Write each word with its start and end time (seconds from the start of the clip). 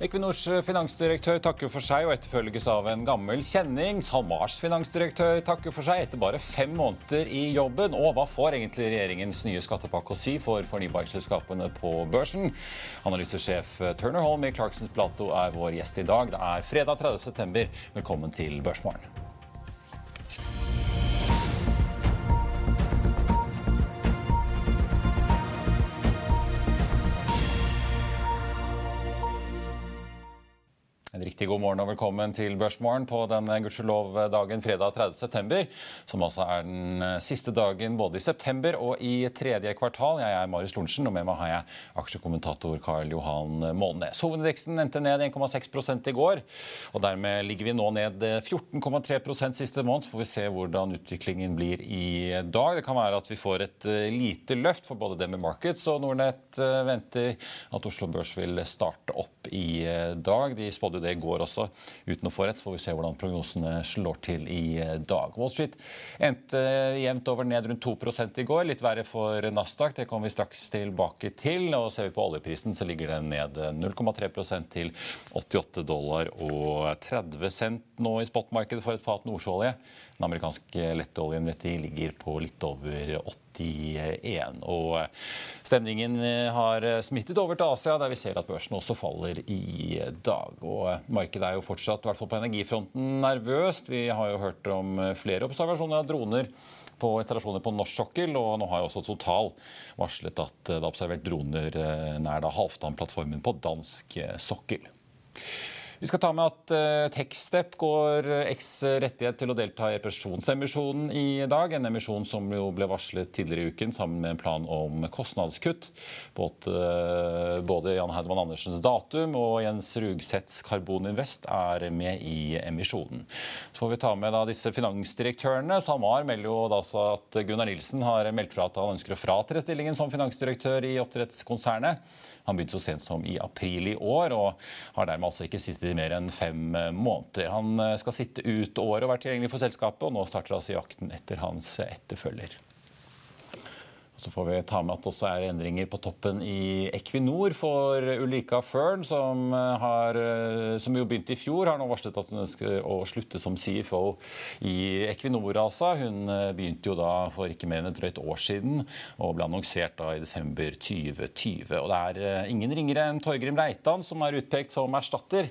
Equinors 0.00 0.46
finansdirektør 0.64 1.42
takker 1.44 1.68
for 1.68 1.84
seg 1.84 2.06
og 2.06 2.14
etterfølges 2.14 2.64
av 2.72 2.86
en 2.88 3.02
gammel 3.04 3.42
kjenning. 3.44 3.98
SalMars 4.00 4.54
finansdirektør 4.62 5.42
takker 5.44 5.74
for 5.76 5.84
seg 5.84 6.06
etter 6.06 6.22
bare 6.22 6.40
fem 6.40 6.72
måneder 6.72 7.28
i 7.28 7.50
jobben. 7.52 7.92
Og 7.92 8.14
hva 8.16 8.24
får 8.24 8.56
egentlig 8.56 8.88
regjeringens 8.94 9.44
nye 9.44 9.60
skattepakke 9.60 10.16
å 10.16 10.16
si 10.16 10.38
for 10.40 10.64
fornybarselskapene 10.72 11.68
på 11.76 11.92
børsen? 12.16 12.48
Analysesjef 13.10 13.76
Turner 14.00 14.24
Holm 14.24 14.48
i 14.48 14.56
Clarksons 14.56 14.94
Plato 14.96 15.34
er 15.36 15.52
vår 15.52 15.76
gjest 15.82 16.00
i 16.00 16.08
dag. 16.08 16.32
Det 16.32 16.40
er 16.48 16.70
fredag 16.72 17.04
30.9. 17.04 17.68
Velkommen 18.00 18.32
til 18.32 18.56
Børsmorgen. 18.64 19.29
Riktig 31.40 31.54
god 31.54 31.62
morgen 31.62 31.80
og 31.80 31.88
velkommen 31.88 32.34
til 32.36 32.52
Børsmorgen 32.60 33.06
på 33.08 33.22
denne 33.30 33.54
gudskjelov-dagen 33.64 34.60
fredag 34.60 34.92
30.9., 34.92 35.60
som 36.04 36.20
altså 36.26 36.44
er 36.44 36.66
den 36.66 37.00
eh, 37.00 37.14
siste 37.24 37.54
dagen 37.56 37.94
både 37.96 38.18
i 38.18 38.20
september 38.20 38.76
og 38.76 39.00
i 39.00 39.24
tredje 39.32 39.72
kvartal. 39.78 40.20
Jeg 40.20 40.34
er 40.36 40.50
Marius 40.52 40.74
Lorentzen, 40.76 41.08
og 41.08 41.14
med 41.16 41.24
meg 41.24 41.38
har 41.40 41.48
jeg 41.48 41.78
aksjekommentator 42.02 42.76
Karl 42.84 43.14
Johan 43.14 43.70
Målnes. 43.72 44.20
Hovedindeksen 44.20 44.82
endte 44.82 45.00
ned 45.00 45.24
1,6% 45.30 46.10
i 46.12 46.14
går, 46.18 46.42
og 46.92 47.04
dermed 47.06 47.48
ligger 47.48 47.70
vi 47.70 47.74
nå 47.78 47.88
ned 47.96 48.20
14,3 48.44 49.48
siste 49.62 49.80
måned. 49.80 50.04
Så 50.04 50.12
får 50.12 50.24
vi 50.26 50.28
se 50.34 50.46
hvordan 50.52 50.92
utviklingen 50.98 51.56
blir 51.56 51.80
i 51.80 52.36
dag. 52.44 52.82
Det 52.82 52.84
kan 52.84 53.00
være 53.00 53.22
at 53.22 53.32
vi 53.32 53.40
får 53.40 53.64
et 53.64 53.88
eh, 53.88 54.10
lite 54.12 54.60
løft 54.60 54.92
for 54.92 55.00
både 55.00 55.22
Demi 55.24 55.40
Markets 55.40 55.88
og 55.88 56.04
Nordnett 56.04 56.60
eh, 56.60 56.84
venter 56.90 57.32
at 57.72 57.90
Oslo 57.94 58.12
Børs 58.12 58.36
vil 58.36 58.60
starte 58.68 59.16
opp 59.16 59.48
i 59.48 59.88
dag. 60.20 60.52
De 60.60 60.68
spådde 60.74 61.00
det 61.00 61.16
i 61.16 61.20
går 61.20 61.29
også, 61.38 61.68
uten 62.06 62.26
å 62.26 62.32
få 62.34 62.48
rett. 62.48 62.58
Så 62.58 62.66
får 62.66 62.74
vi 62.74 62.82
se 62.82 62.94
hvordan 62.96 63.18
prognosene 63.20 63.74
slår 63.86 64.18
til 64.26 64.48
i 64.50 64.78
eh, 64.82 64.96
dag. 64.98 65.38
Wall 65.38 65.52
Street 65.52 65.76
endte 66.18 66.60
jevnt 66.98 67.30
over 67.30 67.46
ned 67.46 67.70
rundt 67.70 67.86
2 67.86 67.94
i 68.42 68.46
går. 68.48 68.64
Litt 68.66 68.82
verre 68.82 69.04
for 69.06 69.46
Nasdaq, 69.54 69.94
det 69.96 70.08
kommer 70.10 70.26
vi 70.26 70.34
straks 70.34 70.66
tilbake 70.74 71.30
til. 71.38 71.70
Og 71.78 71.92
ser 71.94 72.10
vi 72.10 72.14
på 72.16 72.26
oljeprisen, 72.26 72.74
så 72.74 72.88
ligger 72.88 73.14
den 73.14 73.30
ned 73.30 73.56
0,3% 73.78 74.70
til 74.74 74.90
88 75.38 75.86
dollar 75.86 76.32
og 76.42 76.90
30 77.06 77.54
cent 77.54 77.86
nå 78.00 78.16
i 78.20 78.28
spotmarkedet 78.28 78.84
for 78.84 78.96
et 78.96 79.04
fat 79.04 79.26
nordsjøolje. 79.28 79.76
Den 80.18 80.28
amerikanske 80.28 80.92
lettoljen 80.98 81.46
vet 81.48 81.62
de, 81.64 81.78
ligger 81.86 82.16
på 82.18 82.36
litt 82.42 82.66
over 82.66 83.14
81. 83.56 84.60
Og 84.62 85.00
stemningen 85.66 86.16
har 86.54 86.86
smittet 87.06 87.38
over 87.40 87.58
til 87.58 87.72
Asia, 87.74 87.96
der 88.00 88.12
vi 88.12 88.18
ser 88.20 88.38
at 88.38 88.48
børsen 88.48 88.76
også 88.78 88.96
faller 88.98 89.40
i 89.46 90.00
dag. 90.24 90.60
Og 90.62 91.10
markedet 91.12 91.48
er 91.48 91.58
jo 91.58 91.64
fortsatt, 91.64 92.04
i 92.04 92.10
hvert 92.10 92.20
fall 92.20 92.30
på 92.30 92.40
energifronten, 92.40 93.16
nervøst. 93.24 93.90
Vi 93.92 94.06
har 94.08 94.32
jo 94.32 94.42
hørt 94.44 94.70
om 94.74 95.00
flere 95.18 95.48
observasjoner 95.48 96.02
av 96.02 96.10
droner 96.10 96.52
på 97.00 97.14
installasjoner 97.20 97.64
på 97.64 97.72
norsk 97.74 98.02
sokkel. 98.02 98.36
Og 98.38 98.54
nå 98.60 98.68
har 98.70 98.82
jo 98.82 98.90
også 98.90 99.04
Total 99.06 99.52
varslet 100.00 100.44
at 100.44 100.56
det 100.68 100.78
er 100.78 100.88
observert 100.88 101.26
droner 101.26 101.82
nær 102.22 102.48
Halvdan-plattformen 102.56 103.42
på 103.44 103.56
dansk 103.64 104.20
sokkel. 104.40 104.88
Vi 106.00 106.08
skal 106.08 106.20
ta 106.22 106.30
med 106.32 106.48
at 106.48 106.72
uh, 106.72 107.10
Techstep 107.12 107.74
går 107.76 108.24
X 108.54 108.68
rettighet 109.04 109.36
til 109.36 109.50
å 109.52 109.56
delta 109.58 109.90
i 109.92 109.98
pensjonsemisjonen 110.00 111.10
i 111.12 111.44
dag. 111.44 111.74
En 111.76 111.88
emisjon 111.90 112.24
som 112.24 112.46
jo 112.56 112.70
ble 112.72 112.88
varslet 112.88 113.28
tidligere 113.36 113.66
i 113.66 113.74
uken 113.74 113.92
sammen 113.92 114.22
med 114.22 114.32
en 114.32 114.40
plan 114.40 114.64
om 114.64 115.04
kostnadskutt. 115.12 115.90
Både, 116.32 116.72
både 117.68 117.98
Jan 117.98 118.14
Heidmann 118.16 118.40
Andersens 118.46 118.80
datum 118.80 119.36
og 119.36 119.58
Jens 119.60 119.92
Rugseths 120.00 120.64
Karboninvest 120.64 121.44
er 121.52 121.84
med 121.92 122.24
i 122.24 122.56
emisjonen. 122.62 123.26
Så 123.74 123.84
får 123.84 123.92
vi 123.92 124.02
ta 124.06 124.16
med 124.16 124.32
da 124.32 124.46
disse 124.48 124.72
finansdirektørene. 124.72 125.82
SalMar 125.84 126.24
melder 126.24 126.48
jo 126.48 126.58
da 126.72 126.80
at 126.80 127.42
Gunnar 127.44 127.68
Nilsen 127.68 128.08
har 128.08 128.32
meldt 128.32 128.56
fra 128.56 128.70
at 128.72 128.80
han 128.80 128.96
ønsker 128.96 129.18
å 129.18 129.20
fratre 129.20 129.60
stillingen 129.60 130.00
som 130.00 130.08
finansdirektør 130.08 130.88
i 130.88 130.96
oppdrettskonsernet. 131.04 132.00
Han 132.48 132.58
begynte 132.58 132.78
så 132.78 132.82
sent 132.84 133.04
som 133.04 133.26
i 133.26 133.38
april 133.42 133.92
i 133.92 133.96
år, 133.96 134.34
og 134.36 134.60
har 134.96 135.10
dermed 135.10 135.30
altså 135.30 135.46
ikke 135.46 135.62
sittet 135.62 135.90
i 135.92 135.98
mer 135.98 136.14
enn 136.16 136.30
fem 136.34 136.72
måneder. 136.96 137.50
Han 137.52 137.76
eh, 137.82 137.98
skal 138.00 138.16
sitte 138.16 138.46
ut 138.46 138.82
året 138.82 139.06
og 139.06 139.14
være 139.14 139.26
tilgjengelig 139.26 139.52
for 139.52 139.62
selskapet, 139.62 140.08
og 140.08 140.16
nå 140.16 140.26
starter 140.28 140.58
altså 140.58 140.76
jakten 140.76 141.14
etter 141.16 141.42
hans 141.44 141.76
etterfølger. 141.84 142.58
Så 144.20 144.30
får 144.30 144.44
vi 144.44 144.62
ta 144.68 144.82
med 144.84 144.98
at 144.98 145.04
det 145.04 145.08
også 145.08 145.28
er 145.30 145.46
endringer 145.48 145.86
på 145.88 145.96
toppen 146.04 146.42
i 146.44 146.90
Equinor 146.92 147.54
for 147.56 148.04
Ulrika 148.20 148.60
Fern, 148.60 149.00
som, 149.06 149.46
eh, 149.54 149.78
har, 149.80 150.16
eh, 150.20 150.76
som 150.78 150.96
jo 150.96 151.06
begynte 151.08 151.32
i 151.32 151.40
fjor, 151.40 151.70
har 151.70 151.78
nå 151.80 151.88
varslet 151.88 152.18
at 152.20 152.28
hun 152.28 152.42
ønsker 152.42 152.84
å 152.84 153.00
slutte 153.08 153.40
som 153.40 153.56
CFO 153.56 154.18
i 154.60 155.06
Equinor. 155.08 155.56
ASA. 155.56 155.94
Hun 155.96 156.28
eh, 156.28 156.52
begynte 156.52 156.92
jo 156.92 156.98
da 156.98 157.30
for 157.32 157.48
ikke 157.48 157.66
mer 157.70 157.80
enn 157.80 157.94
et 157.94 157.96
drøyt 157.96 158.20
år 158.20 158.36
siden 158.36 158.84
og 159.18 159.36
ble 159.38 159.46
annonsert 159.48 159.96
da 159.96 160.12
i 160.12 160.20
desember 160.20 160.76
2020. 160.76 161.80
Og 161.80 161.88
det 161.88 162.26
er 162.28 162.50
ingen 162.52 162.76
ringere 162.76 163.08
enn 163.08 163.22
Torgrim 163.24 163.56
Reitan 163.56 164.04
som 164.04 164.20
er 164.26 164.36
utpekt 164.42 164.76
som 164.76 164.92
erstatter. 165.00 165.48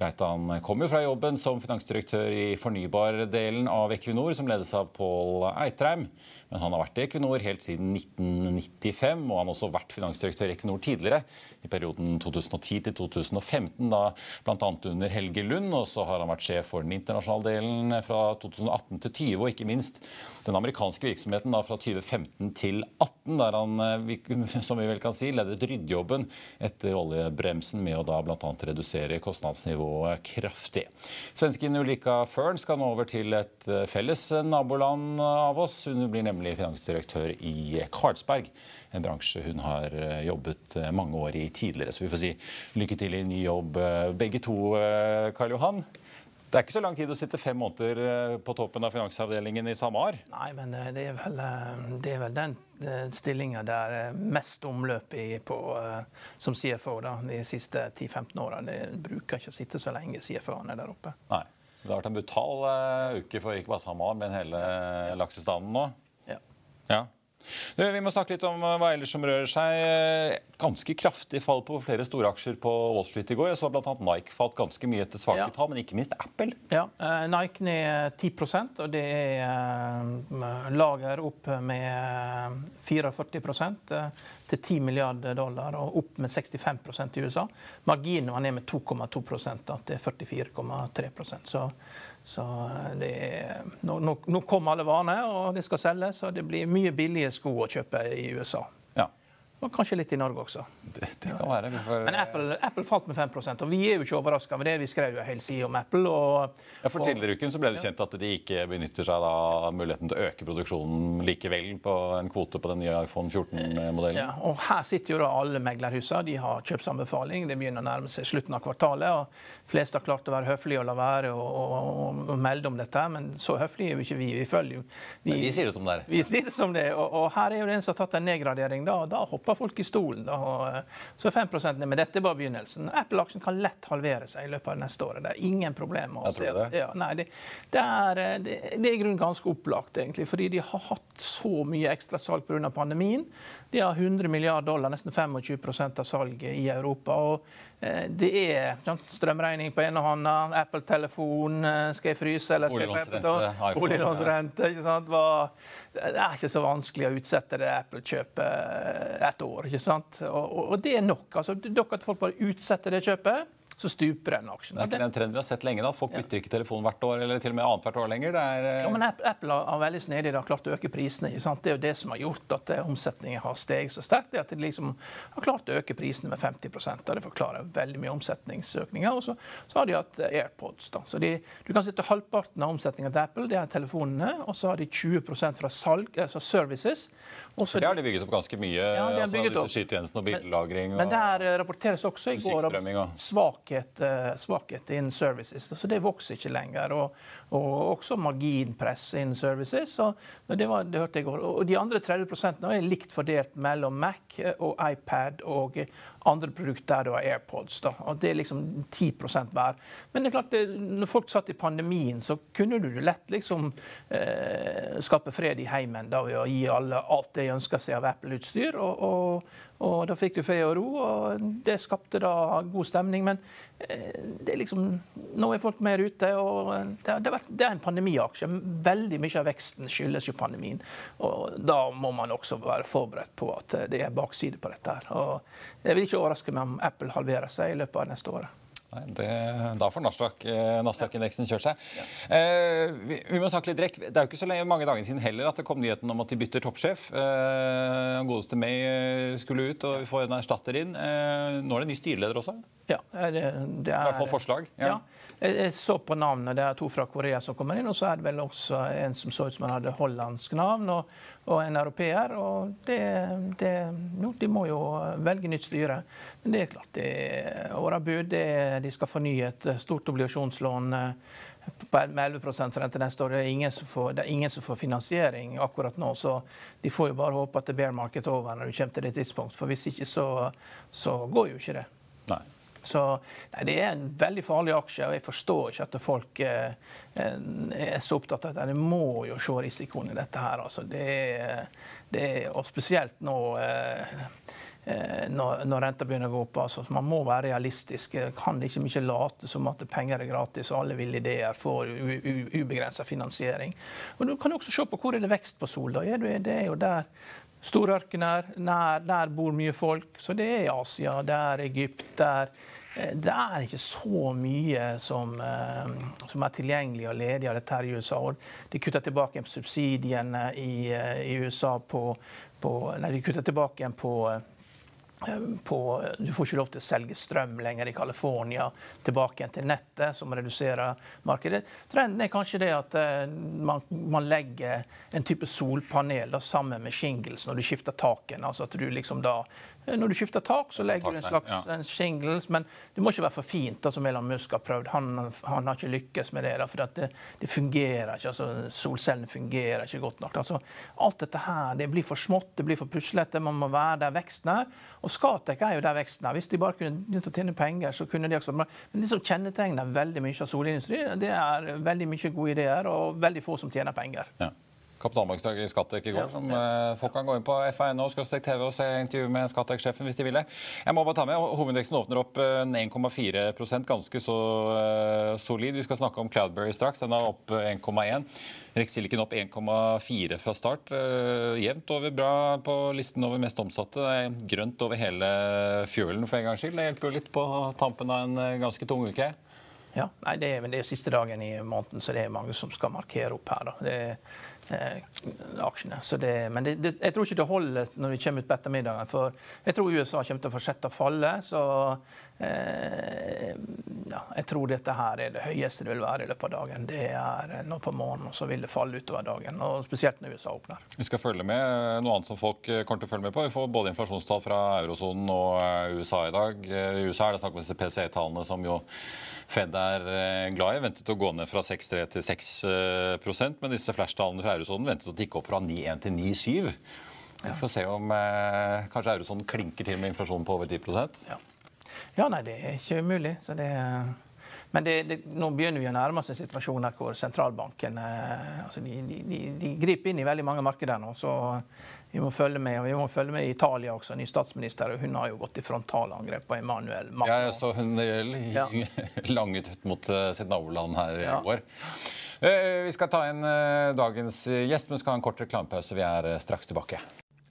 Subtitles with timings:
[0.00, 5.50] Reitan kom jo fra jobben som finansdirektør i fornybardelen av Equinor, som ledes av Pål
[5.52, 6.06] Eitreim.
[6.52, 10.50] Men han har vært i Equinor helt siden 1995, og han har også vært finansdirektør
[10.52, 11.22] i Equinor tidligere,
[11.64, 14.02] i perioden 2010 til 2015, da
[14.44, 14.72] bl.a.
[14.90, 15.70] under Helge Lund.
[15.72, 19.48] Og så har han vært sjef for den internasjonale delen fra 2018 til 20, og
[19.54, 20.02] ikke minst
[20.44, 25.16] den amerikanske virksomheten da fra 2015 til 2018, der han, eh, som vi vel kan
[25.16, 26.26] si, ledet ryddejobben
[26.60, 28.52] etter oljebremsen med å da bl.a.
[28.68, 30.84] redusere kostnadsnivået kraftig.
[31.32, 35.84] Svensken Ulrika Fern skal nå over til et eh, felles naboland av oss.
[35.88, 38.50] Hun blir nemlig nemlig finansdirektør i Carlsberg.
[38.90, 41.92] En bransje hun har eh, jobbet eh, mange år i tidligere.
[41.92, 42.32] Så vi får si
[42.74, 44.74] lykke til i ny jobb eh, begge to,
[45.36, 45.84] Karl Johan.
[46.52, 49.76] Det er ikke så lang tid å sitte fem måneder på toppen av finansavdelingen i
[49.78, 50.18] SalMar?
[50.34, 51.38] Nei, men det er vel,
[52.04, 52.56] det er vel den
[53.16, 55.56] stillinga det er mest omløp i på,
[56.36, 58.60] som CFO da, de siste 10-15 åra.
[58.66, 61.14] Det bruker ikke å sitte så lenge CFO-ene der oppe.
[61.32, 61.46] Nei.
[61.82, 62.60] Det har vært en brutal
[63.16, 64.60] uke for ikke bare SalMar, men hele
[65.18, 65.88] laksestanden nå.
[66.92, 67.06] Ja.
[67.76, 70.38] Vi må snakke litt om eh, hva ellers som rører seg.
[70.62, 73.50] Ganske kraftig fall på flere store aksjer på Wall Street i går.
[73.52, 73.94] Jeg så bl.a.
[74.06, 75.48] Nike falt ganske mye etter svake ja.
[75.54, 76.52] tall, men ikke minst Apple.
[76.72, 83.12] Ja, eh, Nike ned 10% og det er eh, lager opp med 44
[84.52, 87.46] til 10 milliarder dollar, og opp med 65% i USA.
[87.88, 91.62] Marginene er ned med 2,2% til 44,3% Så
[92.24, 92.70] Så
[93.00, 93.12] det,
[93.80, 96.22] nå, nå, nå kom alle varene, og det skal selges.
[96.22, 98.62] Og det blir mye billige sko å kjøpe i USA.
[99.62, 100.64] Og kanskje litt i Norge også.
[100.82, 101.70] Det, det kan være.
[101.86, 102.00] Får...
[102.08, 104.74] Men Apple, Apple, falt med 5% og vi er jo ikke overraska over det.
[104.82, 106.02] Vi skrev jo en hel side om Apple.
[106.10, 109.68] Og, ja, for Tidligere uken så ble det kjent at de ikke benytter seg av
[109.76, 114.18] muligheten til å øke produksjonen likevel på en kvote på den nye iPhone 14-modellen.
[114.18, 116.24] Ja, og Her sitter jo da alle meglerhusene.
[116.26, 117.46] De har kjøpsanbefaling.
[117.50, 119.14] Det begynner å nærme seg slutten av kvartalet.
[119.14, 123.06] og flest har klart å være høflige og la være å melde om dette.
[123.14, 124.30] Men så høflige er jo ikke vi.
[124.42, 124.84] Vi følger jo
[125.22, 126.04] vi, vi, sier det som det er.
[126.10, 128.18] Vi sier det som det og, og her er jo det en som har tatt
[128.18, 128.84] en nedgradering.
[128.88, 130.24] Da, da hopper hopper folk i stolen.
[130.24, 130.82] Da, og, eh,
[131.16, 131.88] så 5 ned.
[131.88, 132.90] Men dette er bare begynnelsen.
[132.94, 135.22] Apple-aksjen kan lett halvere seg i løpet av neste året.
[135.22, 136.18] Det er ingen problem.
[136.18, 136.52] Å se.
[136.52, 136.68] Det.
[136.76, 137.26] Ja, nei, det,
[137.70, 140.28] det, er, eh, det, det er i grunnen ganske opplagt, egentlig.
[140.28, 142.70] Fordi de har hatt så mye ekstrasalg pga.
[142.70, 143.26] pandemien.
[143.70, 147.12] De har 100 milliarder dollar, nesten 25% av salget i Europa.
[147.14, 147.46] og
[148.08, 153.32] det er strømregning på ene hånda, Apple-telefon, eh, skal jeg fryse eller skal jeg feppe?
[153.74, 154.68] Boliglånsrente.
[154.70, 155.10] ikke sant?
[155.96, 159.66] Det er ikke så vanskelig å utsette det Apple-kjøpet eh, et år.
[159.66, 160.22] ikke sant?
[160.28, 161.26] Og, og det er nok.
[161.42, 163.50] altså, Dere at folk bare utsetter det kjøpet
[163.82, 164.78] så stuper den aksjen.
[164.78, 165.82] Det er ikke den trenden vi har sett lenge.
[165.82, 168.36] da, Folk bytter ikke telefon hvert år eller til og med annethvert år lenger.
[168.38, 171.32] Er, ja, men Apple har veldig snedig har klart å øke prisene.
[171.42, 171.62] sant?
[171.64, 174.30] Det er jo det som har gjort at eh, omsetningen har steget så sterkt.
[174.30, 174.92] det er at De liksom
[175.34, 179.18] har klart å øke prisene med 50 og Det forklarer veldig mye omsetningsøkninger.
[179.18, 179.36] Og så,
[179.66, 180.90] så, har de hatt eh, AirPods.
[180.94, 181.02] da.
[181.06, 181.34] Så de,
[181.66, 184.32] Du kan sitte halvparten av omsetningen til Apple, det er telefonene.
[184.46, 187.08] Og så har de 20% fra salg, altså services.
[187.56, 188.78] Også, det har de bygget opp ganske mye.
[188.80, 189.72] Ja, de har altså, bygget opp.
[189.72, 190.94] Skytjenestene og bildelagring.
[190.94, 195.70] Men, men der eh, rapporteres også i går om svakhet, eh, svakhet innen services.
[195.78, 196.94] Så det vokser ikke lenger.
[196.96, 197.16] Og,
[197.56, 199.96] og også marginpress innen services.
[199.96, 200.12] Så
[200.46, 201.28] det, var, det hørte jeg.
[201.28, 205.82] Og de andre 30% er likt fordelt mellom Mac og iPad og
[206.24, 207.80] andre produkter der det AirPods.
[207.80, 207.94] Da.
[208.06, 209.12] Og det er liksom 10
[209.52, 209.78] hver.
[210.12, 213.72] Men det er klart, det, når folk satt i pandemien, så kunne du lett liksom
[214.10, 218.08] eh, skape fred i heimen da, ved å gi alle alt de ønska seg av
[218.12, 218.78] Apple-utstyr.
[218.78, 219.52] Og, og,
[219.82, 223.26] og, da fikk du fred og ro, og det skapte da god stemning.
[223.26, 223.42] Men
[223.88, 224.86] det er liksom,
[225.34, 226.72] nå er folk mer ute, og
[227.04, 228.48] det, det, det er en pandemiaksje.
[228.86, 230.82] Veldig mye av veksten skyldes jo pandemien.
[231.26, 234.98] Og da må man også være forberedt på at det er bakside på dette.
[234.98, 235.12] her.
[235.18, 238.61] Og jeg vil ikke overraske meg om Apple halverer seg i løpet av neste året.
[238.92, 239.26] Nei, det,
[239.80, 241.84] da får Nasdaq-indeksen kjørt seg.
[242.28, 243.96] Eh, vi, vi, må snakke litt rekk.
[244.02, 246.20] Det er jo ikke så lenge, mange dager siden heller at det kom nyheten om
[246.20, 247.06] at de bytter toppsjef.
[247.16, 250.92] Eh, godeste May eh, skulle ut, og vi får en erstatter inn.
[250.92, 252.58] Eh, nå er det ny styreleder også?
[252.90, 253.00] Ja.
[253.12, 254.68] Det, det er, I hvert fall forslag?
[254.76, 254.92] Ja.
[254.92, 255.22] ja.
[255.42, 256.54] Jeg så på navnet.
[256.54, 257.88] Det er to fra Korea som kommer inn.
[257.90, 260.86] Og så er det vel også en som så ut som han hadde hollandsk navn,
[260.94, 261.08] og,
[261.50, 262.36] og en europeer.
[262.38, 263.00] Og det,
[263.58, 263.72] det,
[264.22, 264.78] jo, de må jo
[265.26, 265.98] velge nytt styre.
[266.44, 268.36] Men det er klart, det er årabud.
[268.82, 271.10] De skal fornye et stort obligasjonslån eh,
[271.90, 272.52] med 11
[272.82, 273.36] rente neste år.
[273.36, 276.14] Det er, får, det er, ingen som får, finansiering akkurat nå.
[276.14, 276.40] Så
[276.80, 279.14] de får jo bare håpe at det bear market over når du kommer til det
[279.20, 279.56] tidspunkt.
[279.56, 280.26] For hvis ikke, så,
[280.90, 281.86] så går jo ikke det.
[282.32, 282.42] Nei.
[282.82, 283.18] Så
[283.52, 286.72] nei, Det er en veldig farlig aksje, og jeg forstår ikke at folk eh,
[287.14, 288.66] er så opptatt av det.
[288.72, 290.64] De må jo se risikoen i dette her.
[290.64, 290.82] Altså.
[290.82, 291.06] Det,
[292.10, 294.50] det, og spesielt nå eh, eh,
[294.82, 296.58] når, når renta begynner å gå opp.
[296.64, 298.16] Altså, man må være realistisk.
[298.34, 301.92] Kan ikke mye late som at penger er gratis og alle ville ideer får
[302.58, 303.76] ubegrensa finansiering.
[304.18, 305.94] Og Du kan også se på hvor er det vekst på Sol.
[305.94, 306.02] Da.
[306.02, 307.06] Det er jo der
[307.62, 310.16] Storørkener, nær, der bor mye folk.
[310.18, 312.04] Så det er Asia, det er Egypt.
[312.18, 312.50] Der,
[312.96, 315.92] eh, det er ikke så mye som, eh,
[316.26, 318.18] som, er tilgjengelig og ledig av dette her i USA.
[318.68, 322.16] De kutter tilbake subsidiene i, eh, i USA på,
[322.60, 324.12] på Nei, de kutter tilbake på
[325.64, 325.78] på,
[326.18, 328.68] du får ikke lov til å selge strøm lenger i California
[329.04, 330.94] tilbake igjen til nettet, som reduserer
[331.28, 331.62] markedet.
[331.92, 336.94] Trenden er kanskje det at uh, man, man, legger en type solpanel da, sammen med
[336.94, 338.44] shingles når du skifter taken.
[338.48, 341.50] Altså at du liksom da Eh, når du skifter tak, så legger du en slags
[341.50, 341.76] ja.
[341.82, 343.80] shingles, men det må ikke være for fint.
[343.82, 344.90] som altså, Elon Musk har prøvd.
[344.92, 345.08] Han,
[345.42, 346.52] han, har ikke lykkes med det.
[346.60, 347.08] Da, for det,
[347.40, 348.30] det, fungerer ikke.
[348.30, 350.38] altså Solcellene fungerer ikke godt nok.
[350.42, 350.60] Altså,
[351.02, 353.42] alt dette her det blir for smått, det blir for puslete.
[353.42, 354.70] Man må være der veksten er.
[355.02, 356.38] Og Skatec er jo der veksten er.
[356.38, 359.22] Hvis de bare kunne begynt å tjene penger, så kunne de også Men det som
[359.22, 363.72] kjennetegner veldig mye av solindustrien, det er veldig mye gode ideer og veldig få som
[363.72, 364.30] tjener penger.
[364.38, 364.52] Ja
[365.02, 366.62] kapitalmarkedsdag i Skattek i går, som ja.
[367.00, 370.38] folk kan gå inn på FA.no TV og se intervju med Skattek-sjefen hvis de vil
[370.38, 370.44] det.
[370.86, 374.38] Jeg må bare ta med, Hovedindeksen åpner opp 1,4 eh, ganske så
[374.70, 375.76] uh, solid.
[375.76, 377.02] Vi skal snakke om Cloudberry straks.
[377.02, 378.26] Den er opp 1,1.
[378.78, 380.92] Rex opp 1,4 fra start.
[380.94, 382.32] Uh, jevnt over bra
[382.64, 384.00] på listen over mest omsatte.
[384.02, 385.30] Det er grønt over hele
[385.90, 386.78] fuelen for en gangs skyld.
[386.78, 387.46] Det hjelper jo litt på
[387.80, 389.32] tampen av en ganske tung uke.
[389.92, 392.70] Ja, nei, det, er, det er siste dagen i måneden, så det er mange som
[392.72, 393.68] skal markere opp her.
[393.68, 393.74] Da.
[393.84, 394.40] Det er eh,
[394.70, 395.98] aksjene.
[396.20, 399.10] Det, men det, det, jeg tror ikke det holder når vi kommer utpå ettermiddagen.
[399.10, 399.32] For
[399.66, 401.32] jeg tror USA kommer til å fortsette å falle.
[401.46, 406.46] Så eh, ja, jeg tror dette her er det høyeste det vil være i løpet
[406.48, 406.86] av dagen.
[406.88, 409.60] Det er nå på morgenen, og så vil det falle utover dagen.
[409.62, 410.82] og Spesielt når USA åpner.
[410.98, 413.46] Vi skal følge med noe annet som folk kommer til å følge med på.
[413.46, 416.66] Vi får både inflasjonstall fra eurosonen og eh, USA i dag.
[416.66, 418.80] I USA er det snakk om disse PCE-tallene som jo
[419.52, 420.82] Fed er eh, glad i.
[420.86, 425.16] Ventet å gå ned fra 6,3 til 6% men disse flash-tallene fra eurosonen ventet å
[425.16, 426.76] tikke opp fra 9,1 til 9,7.
[427.42, 431.40] Vi får se om eh, kanskje eurosonen klinker til med inflasjonen på over 10 ja.
[432.18, 433.36] Ja, nei, det er ikke umulig.
[433.40, 433.70] Så det
[434.74, 438.80] men det, det, nå begynner vi å nærme oss en situasjon hvor sentralbanken eh, altså
[438.80, 441.10] de, de, de, griper inn i veldig mange markeder nå.
[441.12, 441.32] Så
[442.08, 442.78] vi må følge med.
[442.80, 444.16] Og vi må følge med i Italia også.
[444.16, 444.96] Ny statsminister.
[445.00, 447.34] Hun har jo gått i frontalangrep på Emanuel Macron.
[447.34, 448.66] Ja, jeg så hun ja.
[449.36, 451.40] langet ut mot uh, sitt naboland her i ja.
[451.44, 451.60] går.
[452.40, 453.44] Uh, vi skal ta inn
[453.98, 456.00] dagens gjest, men skal ha en kort reklamepause.
[456.00, 457.02] Vi er straks tilbake.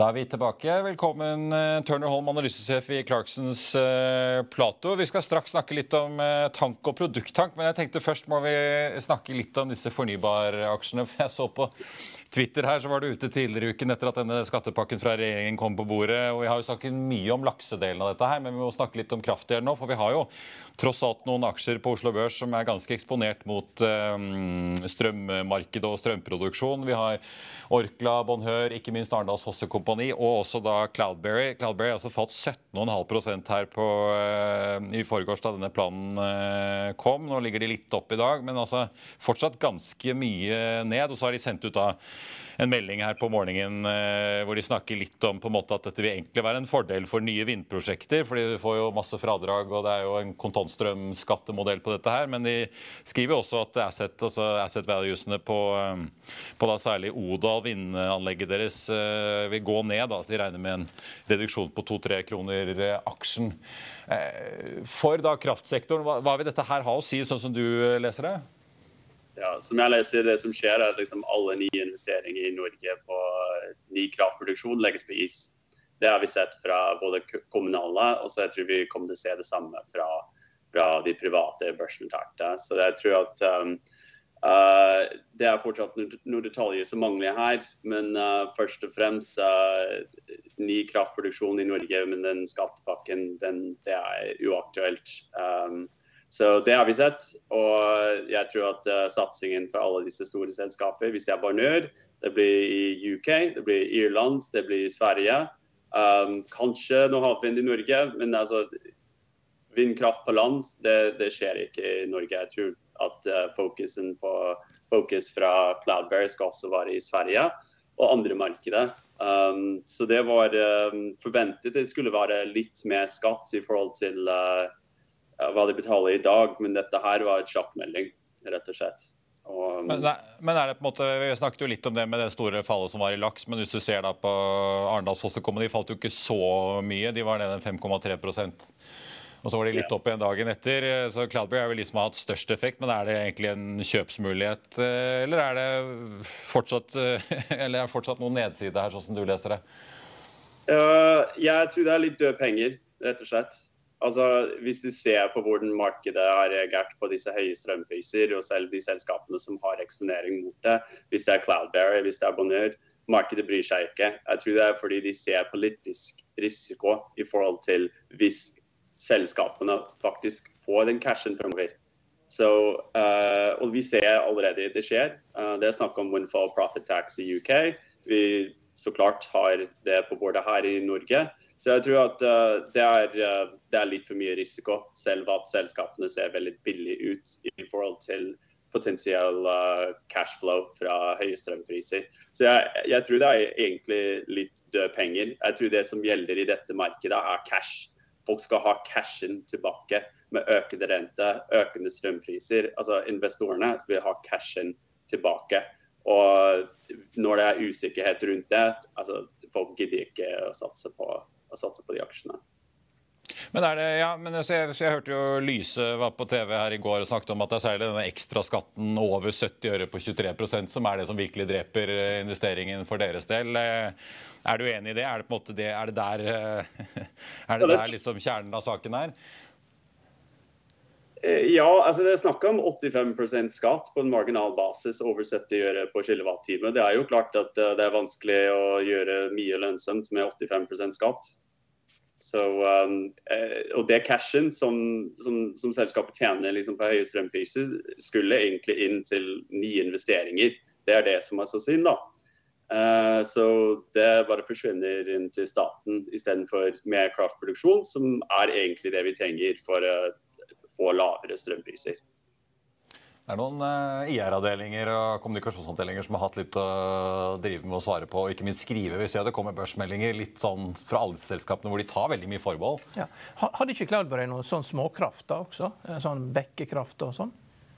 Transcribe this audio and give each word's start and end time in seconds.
Da 0.00 0.06
er 0.08 0.14
vi 0.16 0.22
tilbake. 0.24 0.74
Velkommen, 0.80 1.52
eh, 1.52 1.82
Turner 1.84 2.08
Holm, 2.08 2.28
analysesjef 2.32 2.86
i 2.88 3.02
Clarksons 3.04 3.74
uh, 3.76 4.40
Plato. 4.48 4.94
Vi 4.96 5.04
skal 5.04 5.20
straks 5.20 5.52
snakke 5.52 5.76
litt 5.76 5.92
om 5.92 6.14
uh, 6.16 6.46
tank 6.56 6.88
og 6.88 6.96
produkttank, 6.96 7.52
men 7.52 7.68
jeg 7.68 7.76
tenkte 7.76 8.00
først 8.00 8.30
må 8.32 8.38
vi 8.40 8.54
snakke 9.04 9.36
litt 9.36 9.60
om 9.60 9.68
disse 9.68 9.92
fornybaraksjene. 9.92 11.04
For 11.10 11.20
jeg 11.20 11.34
så 11.34 11.48
på 11.52 11.68
Twitter 12.32 12.64
her 12.64 12.80
så 12.80 12.88
var 12.88 13.04
du 13.04 13.10
ute 13.10 13.28
tidligere 13.28 13.74
i 13.74 13.76
uken 13.76 13.92
etter 13.92 14.08
at 14.08 14.22
denne 14.22 14.38
skattepakken 14.48 15.02
fra 15.02 15.18
regjeringen 15.20 15.60
kom 15.60 15.76
på 15.76 15.84
bordet. 15.92 16.30
og 16.32 16.46
Vi 16.46 16.48
har 16.48 16.62
jo 16.62 16.68
snakket 16.70 16.96
mye 16.96 17.36
om 17.36 17.44
laksedelen 17.44 18.00
av 18.00 18.14
dette 18.14 18.32
her, 18.32 18.40
men 18.40 18.56
vi 18.56 18.62
må 18.62 18.72
snakke 18.72 19.02
litt 19.02 19.12
om 19.12 19.20
kraftdelen 19.26 19.68
nå. 19.68 19.76
For 19.76 19.90
vi 19.90 20.00
har 20.00 20.16
jo 20.16 20.24
tross 20.80 21.02
alt 21.04 21.26
noen 21.28 21.44
aksjer 21.50 21.82
på 21.84 21.92
Oslo 21.98 22.14
Børs 22.16 22.40
som 22.40 22.56
er 22.56 22.64
ganske 22.64 22.94
eksponert 22.96 23.44
mot 23.50 23.84
strømmarkedet 24.94 25.90
og 25.90 26.00
strømproduksjon. 26.00 26.88
Vi 26.88 26.96
har 26.96 27.20
Orkla, 27.68 28.16
Bonheur, 28.24 28.72
ikke 28.72 28.94
minst 28.96 29.12
Arendals 29.12 29.44
Fosse 29.44 29.68
Kompani 29.90 30.12
og 30.14 30.44
også 30.44 30.60
da 30.62 30.86
Cloudberry. 30.94 31.56
Cloudberry 31.58 31.90
har 31.90 31.96
altså 31.98 32.12
falt 32.14 32.30
17,5% 32.30 33.48
her 33.50 33.66
på, 33.66 33.86
uh, 34.14 34.78
i 34.94 35.02
forgårs 35.02 35.42
da 35.42 35.50
denne 35.56 35.70
planen 35.74 36.18
uh, 36.18 36.92
kom. 37.00 37.26
Nå 37.26 37.40
ligger 37.42 37.64
de 37.64 37.72
litt 37.72 37.96
opp 37.96 38.12
i 38.12 38.20
dag, 38.20 38.44
men 38.46 38.58
altså 38.60 38.86
fortsatt 39.18 39.58
ganske 39.58 40.14
mye 40.14 40.84
ned. 40.86 41.10
Og 41.10 41.18
så 41.18 41.26
har 41.26 41.34
de 41.34 41.42
sendt 41.42 41.66
ut 41.66 41.74
da 41.74 41.96
en 42.60 42.70
melding 42.70 43.00
her 43.04 43.16
på 43.16 43.28
morgenen 43.32 43.86
eh, 43.88 44.42
hvor 44.44 44.58
de 44.58 44.64
snakker 44.64 44.98
litt 45.00 45.24
om 45.24 45.38
på 45.40 45.48
en 45.48 45.54
måte 45.54 45.76
at 45.76 45.86
dette 45.86 46.02
vil 46.02 46.12
egentlig 46.12 46.44
være 46.44 46.60
en 46.60 46.68
fordel 46.68 47.06
for 47.08 47.24
nye 47.24 47.46
vindprosjekter, 47.48 48.26
fordi 48.28 48.44
du 48.52 48.56
får 48.60 48.76
jo 48.76 48.90
masse 48.96 49.16
fradrag, 49.20 49.70
og 49.72 49.86
det 49.86 49.94
er 49.94 50.04
jo 50.04 50.16
en 50.20 50.34
kontantstrømskattemodell 50.40 51.80
på 51.84 51.94
dette 51.94 52.12
her. 52.12 52.28
Men 52.32 52.44
de 52.44 52.56
skriver 53.08 53.38
også 53.38 53.64
at 53.64 53.80
asset, 53.86 54.16
altså 54.18 54.50
asset 54.60 54.88
valuesene 54.88 55.40
på, 55.40 55.58
eh, 55.80 56.34
på 56.60 56.70
da 56.70 56.76
særlig 56.80 57.14
Odal, 57.16 57.64
vindanlegget 57.64 58.52
deres, 58.52 58.82
eh, 58.92 59.48
vil 59.54 59.64
gå 59.70 59.79
ned. 59.86 60.06
Da, 60.12 60.20
de 60.26 60.38
regner 60.40 60.62
med 60.62 60.78
en 60.78 60.86
reduksjon 61.30 61.72
på 61.74 61.84
2-3 61.92 62.22
kroner 62.28 62.72
aksjen. 62.98 63.52
For 64.88 65.22
da 65.22 65.36
kraftsektoren, 65.40 66.06
hva, 66.06 66.20
hva 66.24 66.38
vil 66.40 66.48
dette 66.48 66.64
her 66.66 66.86
ha 66.86 66.96
å 66.98 67.04
si, 67.04 67.20
sånn 67.26 67.42
som 67.42 67.54
du 67.54 67.62
leser 68.02 68.26
det? 68.26 68.38
ja, 69.40 69.54
som 69.64 69.80
jeg 69.80 69.92
leser, 69.92 70.26
det 70.26 70.36
som 70.42 70.52
skjer, 70.54 70.80
er 70.80 70.92
at 70.92 71.00
liksom 71.00 71.24
alle 71.32 71.56
nye 71.62 71.84
investeringer 71.84 72.50
i 72.50 72.56
Norge 72.56 72.96
på 73.08 73.20
eh, 73.60 73.72
ny 73.96 74.06
kraftproduksjon 74.12 74.82
legges 74.82 75.06
på 75.08 75.16
is. 75.26 75.40
Det 76.00 76.08
har 76.08 76.20
vi 76.22 76.30
sett 76.30 76.54
fra 76.64 76.78
både 77.00 77.22
kommunale, 77.52 78.12
og 78.22 78.30
så 78.32 78.46
jeg 78.46 78.54
tror 78.54 78.68
vi 78.70 78.84
kommer 78.92 79.10
til 79.10 79.18
å 79.18 79.22
se 79.22 79.34
det 79.40 79.48
samme 79.48 79.82
fra, 79.92 80.08
fra 80.72 80.86
de 81.04 81.14
private 81.20 81.74
børsnoterte. 81.76 82.54
Så 82.62 82.78
jeg 82.80 82.96
tror 83.00 83.18
at 83.18 83.44
um, 83.60 83.74
uh, 84.46 85.06
det 85.40 85.46
er 85.48 85.62
fortsatt 85.62 85.96
noen 85.98 86.44
detaljer 86.44 86.86
som 86.88 87.02
mangler 87.04 87.36
her. 87.36 87.62
Men 87.82 88.12
uh, 88.18 88.50
først 88.56 88.84
og 88.86 88.92
fremst 88.96 89.40
uh, 89.40 90.02
ny 90.60 90.82
kraftproduksjon 90.90 91.62
i 91.62 91.68
Norge 91.68 92.04
med 92.10 92.26
den 92.26 92.44
skattepakken, 92.48 93.34
den, 93.42 93.64
det 93.88 93.96
er 93.96 94.34
uaktuelt. 94.48 95.16
Um, 95.38 95.88
så 96.30 96.60
det 96.62 96.76
har 96.78 96.86
vi 96.86 96.94
sett. 96.94 97.22
Og 97.50 98.28
jeg 98.30 98.52
tror 98.52 98.68
at 98.76 98.90
satsingen 99.10 99.66
for 99.72 99.82
alle 99.82 100.04
disse 100.06 100.28
store 100.28 100.52
selskaper, 100.54 101.10
hvis 101.10 101.26
jeg 101.26 101.34
er 101.34 101.42
Barnør, 101.42 101.88
det 102.22 102.30
blir 102.36 102.68
i 102.70 103.16
UK, 103.16 103.56
det 103.56 103.64
blir 103.66 103.82
i 103.82 104.04
Irland, 104.04 104.44
det 104.54 104.66
blir 104.68 104.84
i 104.86 104.92
Sverige. 104.92 105.40
Um, 105.90 106.44
kanskje 106.54 107.08
noe 107.10 107.24
havvind 107.24 107.58
i 107.58 107.66
Norge, 107.66 107.98
men 108.20 108.36
altså 108.38 108.62
vindkraft 109.74 110.22
på 110.26 110.34
land, 110.34 110.64
det, 110.84 111.16
det, 111.18 111.32
skjer 111.34 111.64
ikke 111.66 111.82
i 112.04 112.08
Norge. 112.10 112.30
Jeg 112.36 112.52
tror 112.54 112.70
at 113.04 113.28
uh, 113.30 113.44
fokusen 113.56 114.14
på 114.20 114.32
fokus 114.90 115.30
fra 115.34 115.52
Cloudberry 115.84 116.28
skal 116.30 116.50
også 116.50 116.72
være 116.72 116.96
i 116.96 117.04
Sverige 117.04 117.46
og 118.00 118.12
andre 118.14 118.36
markeder. 118.38 118.92
Um, 119.20 119.82
så 119.86 120.06
det 120.08 120.22
var 120.28 120.54
um, 120.92 121.10
forventet 121.22 121.76
det 121.76 121.86
skulle 121.90 122.12
være 122.12 122.46
litt 122.54 122.84
mer 122.88 123.08
skatt 123.10 123.52
i 123.56 123.60
forhold 123.64 123.92
til 123.98 124.30
uh, 124.30 124.68
hva 125.52 125.66
de 125.68 125.76
betaler 125.76 126.16
i 126.16 126.24
dag, 126.24 126.56
men 126.60 126.76
dette 126.76 127.00
her 127.04 127.24
var 127.28 127.42
et 127.42 127.52
sjakkmelding, 127.52 128.12
rett 128.48 128.70
og 128.72 128.76
slett. 128.76 129.10
Og, 129.50 129.84
men, 129.88 130.04
men, 130.04 130.56
er 130.56 130.68
det 130.68 130.76
på 130.78 130.84
en 130.84 130.88
måte, 130.90 131.06
Vi 131.20 131.30
snakket 131.36 131.62
jo 131.64 131.68
litt 131.70 131.86
om 131.88 131.94
det 131.96 132.04
med 132.06 132.20
det 132.20 132.28
store 132.34 132.60
fallet 132.64 132.92
som 132.92 133.02
var 133.02 133.14
i 133.14 133.20
laks, 133.20 133.48
men 133.48 133.60
hvis 133.60 133.72
du 133.72 133.80
ser 133.82 134.04
da 134.04 134.12
på 134.14 134.30
Arendalsfosset 134.30 135.44
de 135.44 135.70
falt 135.72 135.90
jo 135.90 135.96
ikke 135.98 136.12
så 136.12 136.80
mye. 136.84 137.12
De 137.16 137.24
var 137.26 137.40
nede 137.40 137.60
5,3 137.64 138.18
og 139.40 139.48
så 139.48 139.56
var 139.60 139.68
de 139.68 139.76
litt 139.78 139.94
opp 139.94 140.08
igjen 140.08 140.20
dagen 140.20 140.50
etter. 140.52 140.86
Så 141.14 141.26
Cloudberry 141.30 141.62
er 141.62 141.70
vel 141.72 141.80
de 141.80 141.86
som 141.88 142.00
har 142.00 142.10
hatt 142.10 142.20
størst 142.20 142.52
effekt, 142.54 142.80
men 142.82 142.92
er 142.92 143.08
det 143.08 143.16
egentlig 143.16 143.50
en 143.52 143.66
kjøpsmulighet? 143.86 144.66
Eh, 144.76 145.22
eller 145.24 145.42
er 145.44 145.58
det 145.58 146.28
fortsatt, 146.28 146.96
eller 147.62 147.80
er 147.80 147.88
det 147.88 147.94
fortsatt 147.94 148.20
noen 148.22 148.38
nedside 148.40 148.76
her, 148.76 148.92
sånn 148.92 149.08
som 149.08 149.16
du 149.16 149.24
leser 149.24 149.56
det? 149.56 149.60
Uh, 150.70 151.26
jeg 151.40 151.72
tror 151.72 151.86
det 151.86 151.92
er 151.94 152.04
litt 152.04 152.20
døde 152.20 152.38
penger, 152.38 152.76
rett 153.02 153.24
og 153.24 153.30
slett. 153.32 153.56
Altså, 154.00 154.24
hvis 154.64 154.78
du 154.80 154.88
ser 154.94 155.28
på 155.34 155.42
hvordan 155.44 155.74
markedet 155.76 156.22
har 156.24 156.48
reagert 156.52 156.94
på 157.00 157.08
disse 157.12 157.32
høye 157.36 157.56
strømpriser, 157.56 158.32
og 158.36 158.44
selv 158.46 158.70
de 158.72 158.80
selskapene 158.80 159.40
som 159.42 159.58
har 159.64 159.82
eksponering 159.82 160.44
mot 160.44 160.56
det, 160.64 160.78
hvis 161.12 161.26
det 161.28 161.34
er 161.34 161.44
Cloudberry, 161.44 162.00
hvis 162.06 162.20
det 162.22 162.30
er 162.30 162.38
Bonheur, 162.38 162.78
markedet 163.10 163.44
bryr 163.48 163.64
seg 163.66 163.90
ikke. 163.90 164.12
Jeg 164.16 164.42
tror 164.42 164.56
det 164.56 164.64
er 164.64 164.80
fordi 164.80 165.00
de 165.04 165.12
ser 165.16 165.48
politisk 165.50 166.22
risiko 166.40 166.96
i 167.20 167.26
forhold 167.28 167.60
til 167.66 167.88
hvis 168.20 168.50
selskapene 169.00 169.78
faktisk 170.02 170.50
får 170.66 170.90
den 170.90 171.00
cashen 171.00 171.38
fremover. 171.38 171.72
Så, 172.30 172.46
uh, 172.94 173.52
og 173.58 173.72
vi 173.74 173.82
ser 173.82 174.06
allerede 174.20 174.70
det 174.74 174.84
skjer. 174.86 175.16
Uh, 175.34 175.56
det 175.58 175.70
er 175.70 175.78
snakk 175.78 175.98
om 175.98 176.12
windfall 176.14 176.52
profit 176.54 176.86
tax 176.86 177.18
i 177.18 177.26
UK. 177.38 177.74
Vi 178.06 178.20
så 178.78 178.92
klart 178.94 179.26
har 179.32 179.64
det 179.84 179.98
på 180.08 180.18
bordet 180.20 180.44
her 180.46 180.64
i 180.64 180.78
Norge. 180.84 181.24
Så 181.58 181.74
jeg 181.74 181.84
tror 181.88 181.98
at 182.04 182.22
uh, 182.22 182.68
det, 182.76 182.84
er, 182.84 183.10
det, 183.72 183.80
er, 183.80 183.90
litt 183.90 184.06
for 184.06 184.20
mye 184.20 184.36
risiko, 184.38 184.78
selv 184.96 185.28
at 185.32 185.50
selskapene 185.50 186.08
ser 186.08 186.30
veldig 186.36 186.54
billige 186.64 187.16
ut 187.16 187.36
i 187.50 187.66
forhold 187.72 187.98
til 188.04 188.30
potensiell 188.70 189.42
cashflow 190.12 190.68
fra 190.78 191.16
høye 191.18 191.34
strømpriser. 191.34 192.04
Så 192.38 192.46
jeg, 192.46 192.84
jeg, 192.92 193.02
tror 193.02 193.18
det 193.18 193.30
er 193.30 193.56
egentlig 193.58 194.02
litt 194.30 194.62
døde 194.70 194.92
penger. 194.94 195.32
Jeg 195.34 195.58
tror 195.58 195.72
det 195.74 195.82
som 195.88 196.04
gjelder 196.06 196.38
i 196.38 196.46
dette 196.46 196.76
markedet, 196.78 197.18
er 197.18 197.42
cash. 197.50 197.89
Folk 198.28 198.42
skal 198.42 198.62
ha 198.64 198.76
cashen 198.88 199.40
tilbake 199.50 200.02
med 200.34 200.48
økende 200.50 200.88
rente, 200.90 201.28
økende 201.56 201.92
strømpriser. 201.92 202.70
Altså 202.80 203.02
Investorene 203.10 203.74
vil 203.88 204.02
ha 204.04 204.14
cashen 204.26 204.74
tilbake. 205.10 205.62
Og 206.08 206.64
når 207.20 207.36
det 207.36 207.46
er 207.46 207.62
usikkerhet 207.68 208.24
rundt 208.24 208.48
det, 208.52 208.66
altså 208.96 209.24
folk 209.52 209.76
gidder 209.78 210.06
ikke 210.06 210.30
å 210.46 210.54
satse 210.56 210.92
på, 210.96 211.08
å 211.50 211.58
satse 211.58 211.84
på 211.84 211.96
de 211.96 212.04
aksjene. 212.04 212.39
Men, 213.52 213.64
er 213.64 213.78
det, 213.78 213.88
ja, 214.00 214.10
men 214.20 214.36
så 214.44 214.54
jeg, 214.54 214.74
jeg, 214.78 214.94
hørte 214.94 215.12
jo 215.12 215.40
Lyse 215.44 215.86
var 216.00 216.14
på 216.16 216.26
TV 216.30 216.54
her 216.54 216.76
i 216.76 216.80
går 216.82 217.02
og 217.02 217.08
snakket 217.08 217.34
om 217.34 217.44
at 217.44 217.52
det 217.52 217.58
er 217.58 217.64
særlig 217.66 217.86
denne 217.86 218.06
ekstraskatten 218.08 219.00
over 219.00 219.34
70 219.34 219.74
øre 219.74 219.88
på 219.90 220.00
23% 220.02 220.72
som 220.72 220.88
er 220.90 221.00
det 221.00 221.08
som 221.10 221.18
virkelig 221.18 221.48
dreper 221.50 221.92
eh, 221.94 222.16
investeringen 222.22 222.86
for 222.88 223.02
deres 223.02 223.28
del. 223.30 223.56
Eh, 223.58 224.16
er 224.50 224.60
du 224.60 224.66
enig 224.70 224.94
i 224.94 224.98
det? 225.00 225.06
Er 225.06 225.20
det 225.20 225.28
på 225.28 225.34
en 225.34 225.38
måte 225.40 225.56
det, 225.56 225.70
er 225.74 225.90
det 225.90 225.96
der, 225.98 226.26
eh, 226.32 227.06
er 227.50 227.62
det 227.62 227.70
der 227.74 227.94
liksom 227.96 228.20
kjernen 228.20 228.56
av 228.56 228.66
saken 228.66 228.98
er? 229.02 229.14
Ja, 231.20 231.66
altså 231.84 232.00
det 232.00 232.14
er 232.14 232.20
snakk 232.22 232.44
om 232.48 232.62
85% 232.64 233.50
skatt 233.52 233.90
på 233.92 234.00
en 234.00 234.08
marginal 234.08 234.54
basis 234.56 235.02
over 235.04 235.20
70 235.20 235.66
øre 235.68 235.82
på 235.92 236.00
kilowattime. 236.06 236.70
Det 236.72 236.80
er 236.80 236.96
jo 236.96 237.04
klart 237.10 237.36
at 237.36 237.52
det 237.52 237.84
er 237.84 237.92
vanskelig 237.92 238.38
å 238.54 238.62
gjøre 238.80 239.18
mye 239.34 239.58
lønnsomt 239.60 240.08
med 240.16 240.30
85% 240.40 240.96
skatt. 240.96 241.28
Så, 242.20 242.40
um, 242.84 243.14
eh, 243.32 243.62
og 243.78 243.86
det 243.88 244.02
cashen 244.04 244.50
som, 244.52 244.76
som, 245.16 245.56
som 245.56 245.72
selskapet 245.72 246.18
tjener 246.20 246.52
liksom 246.52 246.76
på 246.76 246.90
høye 246.90 247.06
strømpriser, 247.08 247.70
skulle 248.02 248.36
egentlig 248.36 248.76
inn 248.84 249.00
til 249.08 249.24
nye 249.48 249.86
investeringer. 249.86 250.52
Det 250.84 250.96
er 250.98 251.06
det 251.06 251.18
som 251.24 251.40
er 251.40 251.48
så 251.48 251.62
synd, 251.64 251.88
da. 251.88 251.96
Uh, 252.70 253.20
så 253.26 253.44
det 253.96 254.28
bare 254.28 254.44
forsvinner 254.46 255.08
inn 255.10 255.30
til 255.34 255.48
staten 255.48 256.04
istedenfor 256.14 256.76
mer 256.84 257.08
kraftproduksjon, 257.16 257.82
som 257.88 258.20
er 258.42 258.52
egentlig 258.52 258.92
det 258.94 259.06
vi 259.08 259.16
trenger 259.16 259.64
for 259.64 259.82
å 259.82 259.96
få 260.76 260.92
lavere 260.94 261.40
strømpriser. 261.40 261.96
Det 263.30 263.36
er 263.36 263.38
noen 263.38 263.60
eh, 263.62 264.08
IR-avdelinger 264.16 264.88
og 264.90 265.20
kommunikasjonsavdelinger 265.22 266.02
som 266.02 266.16
har 266.16 266.24
hatt 266.24 266.38
litt 266.40 266.56
å 266.58 266.64
drive 267.38 267.62
med 267.62 267.76
å 267.78 267.82
svare 267.84 268.08
på, 268.10 268.24
og 268.24 268.32
ikke 268.32 268.42
minst 268.48 268.64
skrive. 268.64 268.96
Vi 268.98 269.06
ser 269.06 269.22
det 269.22 269.30
kommer 269.36 269.54
børsmeldinger 269.54 270.16
litt 270.18 270.40
sånn 270.42 270.72
fra 270.74 271.04
alle 271.04 271.20
selskapene 271.20 271.70
hvor 271.70 271.78
de 271.78 271.86
tar 271.86 272.08
veldig 272.10 272.26
mye 272.32 272.42
forbehold. 272.42 272.82
Ja. 272.98 273.06
Hadde 273.38 273.76
ikke 273.76 273.86
Cloudberry 273.92 274.24
noen 274.26 274.42
sånn 274.48 274.66
småkraft 274.66 275.28
da 275.30 275.44
også? 275.44 275.70
Eh, 275.86 276.00
sånn 276.02 276.26
bekkekraft 276.34 277.06
og 277.06 277.14
sånn? 277.20 277.30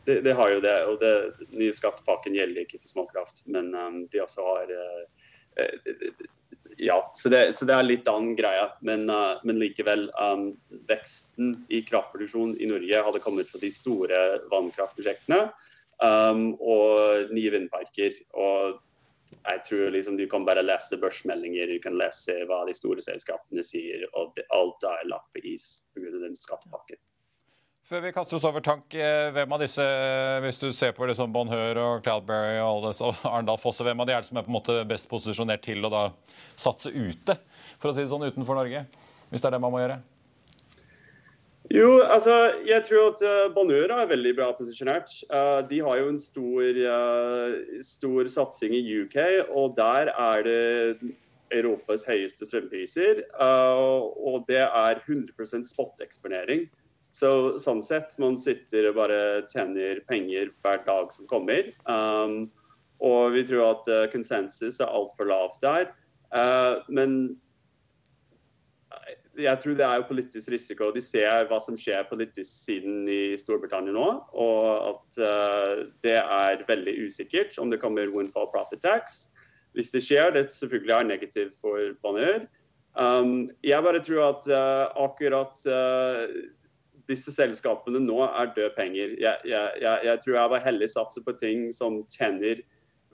Det, 0.07 0.23
det, 0.25 0.33
har 0.41 0.55
jo 0.55 0.65
det. 0.65 0.77
og 0.89 0.97
det, 1.05 1.13
nye 1.53 1.77
skattepakken 1.77 2.41
gjelder 2.41 2.65
ikke 2.65 2.81
for 2.81 2.95
småkraft. 2.95 3.45
Men 3.53 3.69
um, 3.77 4.01
de 4.09 4.25
også 4.25 4.49
har 4.49 4.73
uh, 4.73 5.29
uh, 5.61 6.25
ja, 6.83 7.11
så 7.15 7.29
det, 7.29 7.41
så 7.55 7.67
det, 7.69 7.75
er 7.77 7.87
litt 7.87 8.09
annen 8.11 8.35
greie. 8.39 8.65
Men, 8.83 9.05
uh, 9.11 9.39
men 9.47 9.61
likevel, 9.63 10.09
um, 10.19 10.49
veksten 10.89 11.55
i 11.71 11.83
kraftproduksjon 11.87 12.57
i 12.59 12.71
Norge 12.71 13.03
hadde 13.07 13.23
kommet 13.23 13.51
fra 13.51 13.61
de 13.63 13.71
store 13.71 14.23
vannkraftprosjektene 14.51 15.45
um, 16.03 16.49
og 16.59 17.31
nye 17.35 17.53
vindparker. 17.55 18.19
Og 18.35 18.81
jeg 19.39 19.63
tror 19.69 19.95
liksom 19.95 20.19
du 20.19 20.27
kan 20.31 20.47
bare 20.49 20.65
lese 20.65 20.99
børsmeldinger, 21.01 21.71
du 21.71 21.79
kan 21.85 21.97
lese 21.99 22.41
hva 22.51 22.65
de 22.67 22.75
store 22.77 23.05
selskapene 23.05 23.65
sier, 23.67 24.05
og 24.19 24.43
alt 24.55 24.91
er 24.91 25.09
lagt 25.11 25.31
på 25.37 25.47
is 25.55 25.87
pga. 25.95 26.11
den 26.19 26.37
skattepakken. 26.39 26.99
Før 27.83 27.99
vi 28.05 28.13
kaster 28.15 28.37
oss 28.37 28.45
over 28.47 28.63
tank, 28.63 28.95
eh, 28.95 29.33
hvem 29.35 29.53
av 29.57 29.59
disse, 29.59 29.83
hvis 30.45 30.61
du 30.61 30.69
ser 30.71 30.93
på 30.95 31.07
liksom 31.09 31.33
Bonheur 31.35 31.79
og 31.83 32.05
Cloudberry 32.05 32.61
og, 32.63 32.85
og 32.87 33.25
Arendal 33.27 33.59
Fosse, 33.59 33.83
hvem 33.83 33.99
av 33.99 34.07
de 34.07 34.15
er 34.15 34.23
det 34.23 34.29
som 34.29 34.37
er 34.39 34.45
på 34.47 34.53
en 34.53 34.55
måte 34.55 34.77
best 34.87 35.09
posisjonert 35.11 35.65
til 35.67 35.83
å 35.83 35.91
da 35.91 36.03
satse 36.55 36.93
ute, 36.95 37.35
for 37.83 37.91
å 37.91 37.97
si 37.97 38.05
det 38.05 38.13
sånn, 38.13 38.23
utenfor 38.23 38.61
Norge? 38.61 38.85
Hvis 39.33 39.43
det 39.43 39.49
er 39.51 39.57
det 39.57 39.61
man 39.65 39.75
må 39.75 39.81
gjøre? 39.83 39.97
Jo, 41.75 41.89
altså, 42.05 42.37
jeg 42.69 42.85
tror 42.87 43.09
at 43.17 43.25
uh, 43.27 43.49
Bonheur 43.55 43.95
er 43.97 44.13
veldig 44.13 44.35
bra 44.39 44.53
posisjonert. 44.55 45.11
De 45.71 45.81
har 45.83 45.99
jo 45.99 46.13
en 46.13 46.21
stor, 46.23 46.79
stor 47.87 48.31
satsing 48.31 48.77
i 48.79 48.83
UK, 49.01 49.19
og 49.49 49.75
der 49.79 50.13
er 50.13 50.47
det 50.47 51.11
Europas 51.59 52.07
høyeste 52.07 52.47
strømpriser. 52.47 53.25
og 53.43 54.47
det 54.47 54.63
er 54.69 55.03
100 55.03 55.67
spot-eksponering. 55.73 56.69
Så 57.13 57.59
sånn 57.61 57.83
sett, 57.85 58.15
man 58.23 58.39
sitter 58.41 58.89
og 58.89 58.97
bare 58.97 59.21
tjener 59.51 60.01
penger 60.09 60.49
hver 60.65 60.81
dag 60.87 61.13
som 61.13 61.29
kommer. 61.29 61.69
Um, 61.85 62.47
og 63.05 63.35
vi 63.35 63.43
tror 63.45 63.67
at 63.75 63.91
uh, 63.91 64.05
konsensus 64.13 64.81
er 64.81 64.93
altfor 64.93 65.29
lavt 65.29 65.61
der. 65.65 65.91
Uh, 66.33 66.81
men 66.89 67.35
jeg 69.41 69.59
tror 69.61 69.77
det 69.77 69.85
er 69.85 70.01
jo 70.01 70.09
politisk 70.09 70.53
risiko. 70.53 70.91
De 70.93 71.01
ser 71.05 71.47
hva 71.49 71.59
som 71.63 71.77
skjer 71.79 72.05
på 72.05 72.17
politisk 72.17 72.65
siden 72.67 73.05
i 73.09 73.37
Storbritannia 73.41 73.95
nå. 73.97 74.09
Og 74.33 74.65
at 74.93 75.21
uh, 75.21 75.85
det 76.05 76.19
er 76.21 76.65
veldig 76.69 76.97
usikkert 77.07 77.57
om 77.61 77.73
det 77.73 77.81
kommer 77.83 78.13
windfall 78.13 78.51
profit 78.53 78.83
tax. 78.85 79.27
Hvis 79.77 79.93
det 79.93 80.05
skjer, 80.05 80.33
det 80.33 80.49
selvfølgelig 80.53 80.97
er 80.97 81.09
negativt 81.09 81.57
for 81.61 81.93
Bonheur. 82.05 82.45
Um, 82.93 83.49
jeg 83.65 83.81
bare 83.85 84.03
tror 84.05 84.27
at 84.27 84.49
uh, 84.53 85.05
akkurat 85.05 85.57
uh, 85.65 86.29
disse 87.11 87.33
selskapene 87.35 88.01
nå 88.03 88.21
er 88.27 88.53
døde 88.57 88.71
penger. 88.77 89.17
Jeg, 89.21 89.49
jeg, 89.49 89.81
jeg, 89.83 89.99
jeg, 90.09 90.21
tror 90.25 90.39
jeg 90.39 90.53
var 90.55 90.65
heldig 90.67 90.89
satser 90.93 91.25
på 91.27 91.35
ting 91.41 91.67
som 91.75 92.03
tjener 92.13 92.63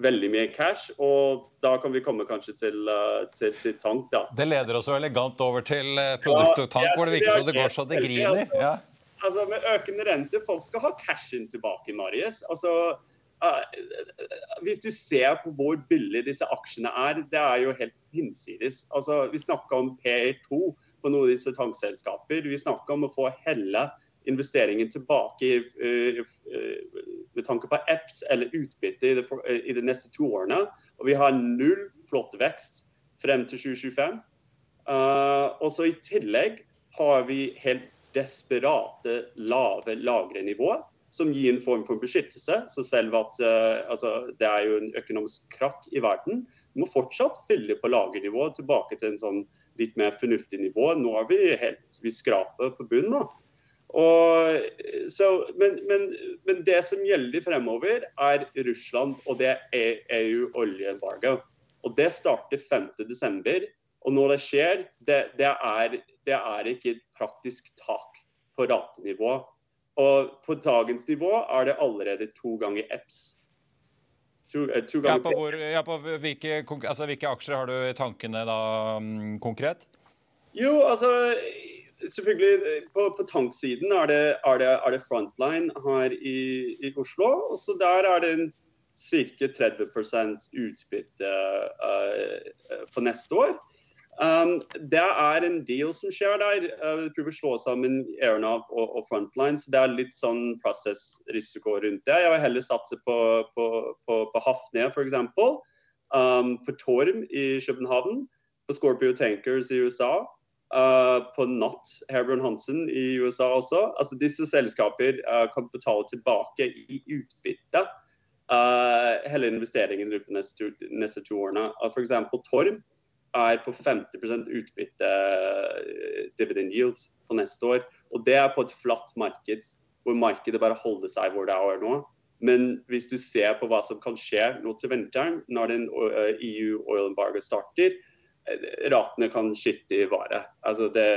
veldig 0.02 0.30
mye 0.30 0.46
cash, 0.54 0.92
og 1.02 1.48
da 1.64 1.74
kan 1.82 1.92
vi 1.94 2.02
komme 2.04 2.26
kanskje 2.28 2.54
til, 2.60 2.86
uh, 2.86 3.26
til, 3.34 3.54
til 3.58 3.74
tank. 3.82 4.06
da. 4.12 4.26
Det 4.38 4.46
leder 4.46 4.78
oss 4.78 4.90
jo 4.90 4.94
elegant 4.98 5.40
over 5.42 5.64
til 5.66 5.98
uh, 5.98 6.14
produkt 6.22 6.62
og 6.62 6.70
tank, 6.70 6.86
ja, 6.86 6.94
hvor 6.94 7.08
det 7.08 7.18
virker 7.18 7.40
som 7.40 7.48
det 7.48 7.56
går 7.58 7.74
så 7.74 7.86
det 7.90 8.02
griner. 8.04 8.44
Altså, 8.44 8.60
ja. 8.62 8.74
altså 9.26 9.46
Med 9.50 9.70
økende 9.74 10.06
rente, 10.10 10.42
folk 10.46 10.66
skal 10.66 10.86
ha 10.86 10.92
cashen 11.00 11.48
tilbake, 11.50 11.96
Marius. 11.98 12.44
Altså, 12.52 12.74
uh, 13.42 13.62
hvis 14.62 14.84
du 14.84 14.92
ser 14.94 15.40
på 15.42 15.54
hvor 15.58 15.80
billig 15.90 16.28
disse 16.30 16.46
aksjene 16.54 16.94
er, 17.08 17.24
det 17.32 17.42
er 17.42 17.64
jo 17.66 17.74
helt 17.80 17.98
hinsides. 18.14 18.84
Altså, 18.94 19.24
vi 19.32 19.42
snakka 19.42 19.82
om 19.82 19.96
PE2 20.04 20.62
på 21.02 21.10
noen 21.10 21.26
av 21.26 21.32
disse 21.32 21.52
tankselskaper. 21.56 22.46
Vi 22.48 22.60
snakker 22.60 22.96
om 22.96 23.06
å 23.06 23.12
få 23.12 23.28
hele 23.44 23.88
investeringen 24.28 24.90
tilbake 24.92 25.46
i, 25.46 25.58
uh, 25.60 26.22
med 27.36 27.46
tanke 27.46 27.70
på 27.70 27.80
apps 27.88 28.22
eller 28.30 28.52
utbytte 28.56 29.12
i, 29.12 29.14
uh, 29.22 29.52
i, 29.56 29.76
de 29.76 29.84
neste 29.84 30.10
to 30.14 30.28
årene. 30.40 30.64
Og 30.98 31.08
vi 31.08 31.16
har 31.18 31.36
null 31.36 31.88
flott 32.10 32.36
vekst 32.40 32.84
frem 33.22 33.46
til 33.50 33.58
2025. 33.74 34.20
og 34.88 35.72
så 35.74 35.88
I 35.88 35.96
tillegg 36.06 36.62
har 36.96 37.26
vi 37.28 37.50
helt 37.60 37.90
desperate 38.14 39.16
lave 39.36 39.96
lagrenivåer 39.98 40.80
som 41.10 41.32
gir 41.32 41.50
en 41.50 41.60
form 41.60 41.82
for 41.84 42.00
beskyttelse. 42.00 42.60
Så 42.70 42.84
selv 42.86 43.16
at 43.18 43.40
altså, 43.90 44.30
det 44.38 44.46
er 44.46 44.68
jo 44.68 44.78
en 44.78 44.94
økonomisk 44.96 45.44
krakk 45.58 45.90
i 45.92 46.00
verden, 46.04 46.46
vi 46.78 46.84
må 46.84 46.92
fortsatt 46.92 47.40
fylle 47.48 47.74
på 47.80 47.90
lagernivået 47.90 48.54
tilbake 48.54 48.94
til 49.00 49.10
en 49.10 49.18
sånn 49.18 49.38
litt 49.78 49.96
mer 49.98 50.16
fornuftig 50.18 50.60
nivå. 50.60 50.92
Nå 50.98 51.14
er 51.20 51.28
vi 51.30 51.38
helt 51.60 52.00
vi 52.02 52.12
skraper 52.14 52.74
på 52.76 52.86
bunnen. 52.90 53.28
Men, 55.56 55.78
men, 55.88 56.06
men, 56.44 56.62
det 56.64 56.82
som 56.84 57.04
gjelder 57.06 57.44
fremover, 57.46 58.04
er 58.20 58.44
Russland, 58.66 59.16
og 59.26 59.38
det 59.40 59.54
er 59.72 60.02
EU-oljeembargo. 60.18 61.38
Og 61.86 61.96
Det 61.96 62.10
starter 62.12 62.58
5.12. 62.58 63.68
Og 64.06 64.12
når 64.14 64.34
det 64.34 64.40
skjer, 64.42 64.82
det, 65.06 65.22
det, 65.38 65.48
er, 65.50 65.98
det 66.26 66.36
er 66.36 66.68
ikke 66.70 66.96
et 66.96 67.04
praktisk 67.16 67.72
tak 67.80 68.20
på 68.56 68.66
ratenivå. 68.68 69.40
Og 69.98 70.30
på 70.46 70.54
dagens 70.62 71.08
nivå 71.08 71.32
er 71.42 71.70
det 71.70 71.78
allerede 71.82 72.30
to 72.36 72.56
ganger 72.60 72.86
EPS. 72.94 73.37
To, 74.52 74.64
uh, 74.64 74.80
to 74.88 75.02
ja, 75.04 75.18
på, 75.20 75.32
hvor, 75.36 75.54
ja, 75.60 75.82
på 75.84 75.98
hvilke, 76.22 76.62
altså, 76.64 77.06
hvilke, 77.08 77.28
aksjer 77.28 77.56
har 77.56 77.68
du 77.68 77.74
i 77.74 77.96
tankene 77.96 78.44
da, 78.48 78.60
um, 78.96 79.38
konkret? 79.44 79.88
Jo, 80.56 80.80
altså 80.88 81.10
Selvfølgelig, 81.98 82.84
på, 82.94 83.08
på 83.18 83.24
tanksiden 83.26 83.90
er 83.90 84.06
det, 84.06 84.24
er, 84.46 84.58
det, 84.62 84.66
er 84.70 84.92
det, 84.94 85.00
Frontline 85.08 85.72
her 85.82 86.12
i, 86.14 86.38
i 86.86 86.92
Oslo. 86.94 87.26
og 87.50 87.58
så 87.58 87.74
Der 87.80 88.06
er 88.06 88.20
det 88.22 88.52
ca. 88.94 89.48
30 89.56 89.88
utbytte 90.62 91.32
uh, 91.90 92.84
på 92.94 93.02
neste 93.02 93.34
år. 93.34 93.58
Um, 94.18 94.56
det 94.90 94.98
er 94.98 95.44
en 95.46 95.60
deal 95.64 95.92
som 95.94 96.10
skjer 96.10 96.40
der. 96.42 96.64
Uh, 96.82 97.04
vi 97.04 97.10
prøver 97.14 97.30
å 97.30 97.36
slå 97.36 97.52
sammen 97.62 98.00
Aeronav 98.18 98.64
og, 98.66 98.96
og 98.98 99.04
Frontline. 99.06 99.60
så 99.62 99.70
Det 99.70 99.78
er 99.78 99.94
litt 99.94 100.16
sånn 100.16 100.56
prosessrisiko 100.64 101.76
rundt 101.84 102.02
det. 102.08 102.16
Jeg 102.24 102.32
vil 102.32 102.42
heller 102.42 102.66
satse 102.66 102.98
på, 103.06 103.18
på, 103.54 103.68
på, 104.08 104.18
på 104.32 104.42
Hafnia 104.42 104.90
f.eks. 104.90 105.14
Um, 106.10 106.56
på 106.66 106.74
Torm 106.82 107.22
i 107.30 107.46
København. 107.62 108.26
På 108.66 108.74
Scorpio 108.74 109.14
Tankers 109.14 109.70
i 109.70 109.78
USA. 109.86 110.26
Uh, 110.74 111.22
på 111.38 111.46
Natt 111.48 111.94
Herbjørn 112.10 112.42
Hansen 112.42 112.88
i 112.90 113.14
USA 113.22 113.52
også. 113.54 113.86
Altså 114.02 114.18
Disse 114.18 114.50
selskaper 114.50 115.22
uh, 115.30 115.46
kan 115.54 115.70
betale 115.72 116.10
tilbake 116.10 116.66
i 116.90 117.00
utbytte 117.06 117.86
uh, 118.50 119.14
hele 119.30 119.54
investeringen 119.54 120.10
de 120.10 120.20
neste, 120.34 120.74
neste 120.90 121.22
to 121.22 121.38
årene. 121.38 121.70
Uh, 121.78 121.92
F.eks. 121.94 122.18
Torm 122.50 122.82
er 123.36 123.60
på 123.64 123.72
50 123.74 124.46
utbytte 124.58 125.10
dividend 126.38 126.72
yield 126.72 127.00
på 127.28 127.36
neste 127.36 127.66
år. 127.66 127.82
Og 128.14 128.24
det 128.26 128.38
er 128.40 128.52
på 128.54 128.64
et 128.64 128.74
flatt 128.82 129.12
marked, 129.20 129.66
hvor 130.04 130.16
markedet 130.16 130.60
bare 130.60 130.78
holder 130.78 131.12
seg 131.12 131.34
hvor 131.34 131.48
det 131.48 131.56
er 131.56 131.82
nå. 131.82 131.98
Men 132.40 132.68
hvis 132.88 133.08
du 133.10 133.16
ser 133.18 133.56
på 133.58 133.66
hva 133.70 133.80
som 133.82 133.98
kan 134.00 134.16
skje 134.16 134.60
nå 134.62 134.76
til 134.78 134.92
vinteren, 134.92 135.42
når 135.50 135.74
den 135.74 135.88
EU 135.90 136.78
oil 136.86 137.08
embargo 137.08 137.42
starter, 137.42 137.98
ratene 138.92 139.28
kan 139.32 139.50
skyte 139.58 139.98
i 139.98 140.06
været. 140.08 140.46
Altså 140.64 140.88
det, 140.94 141.08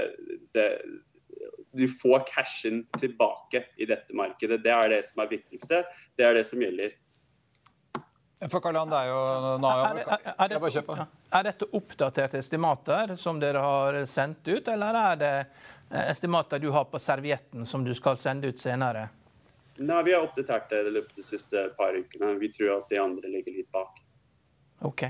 det, 0.57 0.65
du 1.77 1.85
får 2.01 2.25
cashen 2.33 2.83
tilbake 2.99 3.63
i 3.77 3.87
dette 3.87 4.15
markedet. 4.17 4.59
Det 4.65 4.73
er 4.73 4.91
det 4.91 5.05
som 5.07 5.23
er 5.23 5.31
viktigste. 5.31 5.83
Det 6.17 6.27
er 6.27 6.35
det 6.35 6.45
som 6.49 6.59
gjelder. 6.59 6.97
For 8.49 8.59
Karl-Han, 8.59 8.89
det 8.89 8.97
er 8.97 9.11
jo 9.11 9.19
er, 9.21 9.83
er, 9.85 10.47
dette, 10.49 10.95
er 10.97 11.05
dette 11.31 11.65
oppdaterte 11.71 12.37
estimater 12.37 13.15
som 13.15 13.39
dere 13.39 13.63
har 13.63 14.05
sendt 14.05 14.47
ut, 14.47 14.67
eller 14.67 14.97
er 14.99 15.15
det 15.21 15.33
estimater 16.11 16.59
du 16.59 16.69
har 16.75 16.85
på 16.91 16.99
servietten 16.99 17.65
som 17.65 17.83
du 17.83 17.93
skal 17.95 18.17
sende 18.19 18.51
ut 18.51 18.59
senere? 18.59 19.07
Nei, 19.81 20.01
Vi 20.05 20.13
har 20.13 20.21
oppdatert 20.27 20.69
det 20.69 20.81
i 20.87 20.91
løpet 20.91 21.15
de 21.15 21.23
siste 21.23 21.69
par 21.77 21.95
ukene. 21.95 22.35
Vi 22.39 22.51
tror 22.53 22.77
at 22.77 22.89
de 22.89 22.99
andre 22.99 23.31
ligger 23.31 23.55
litt 23.55 23.71
bak. 23.71 24.03
Ok. 24.81 25.05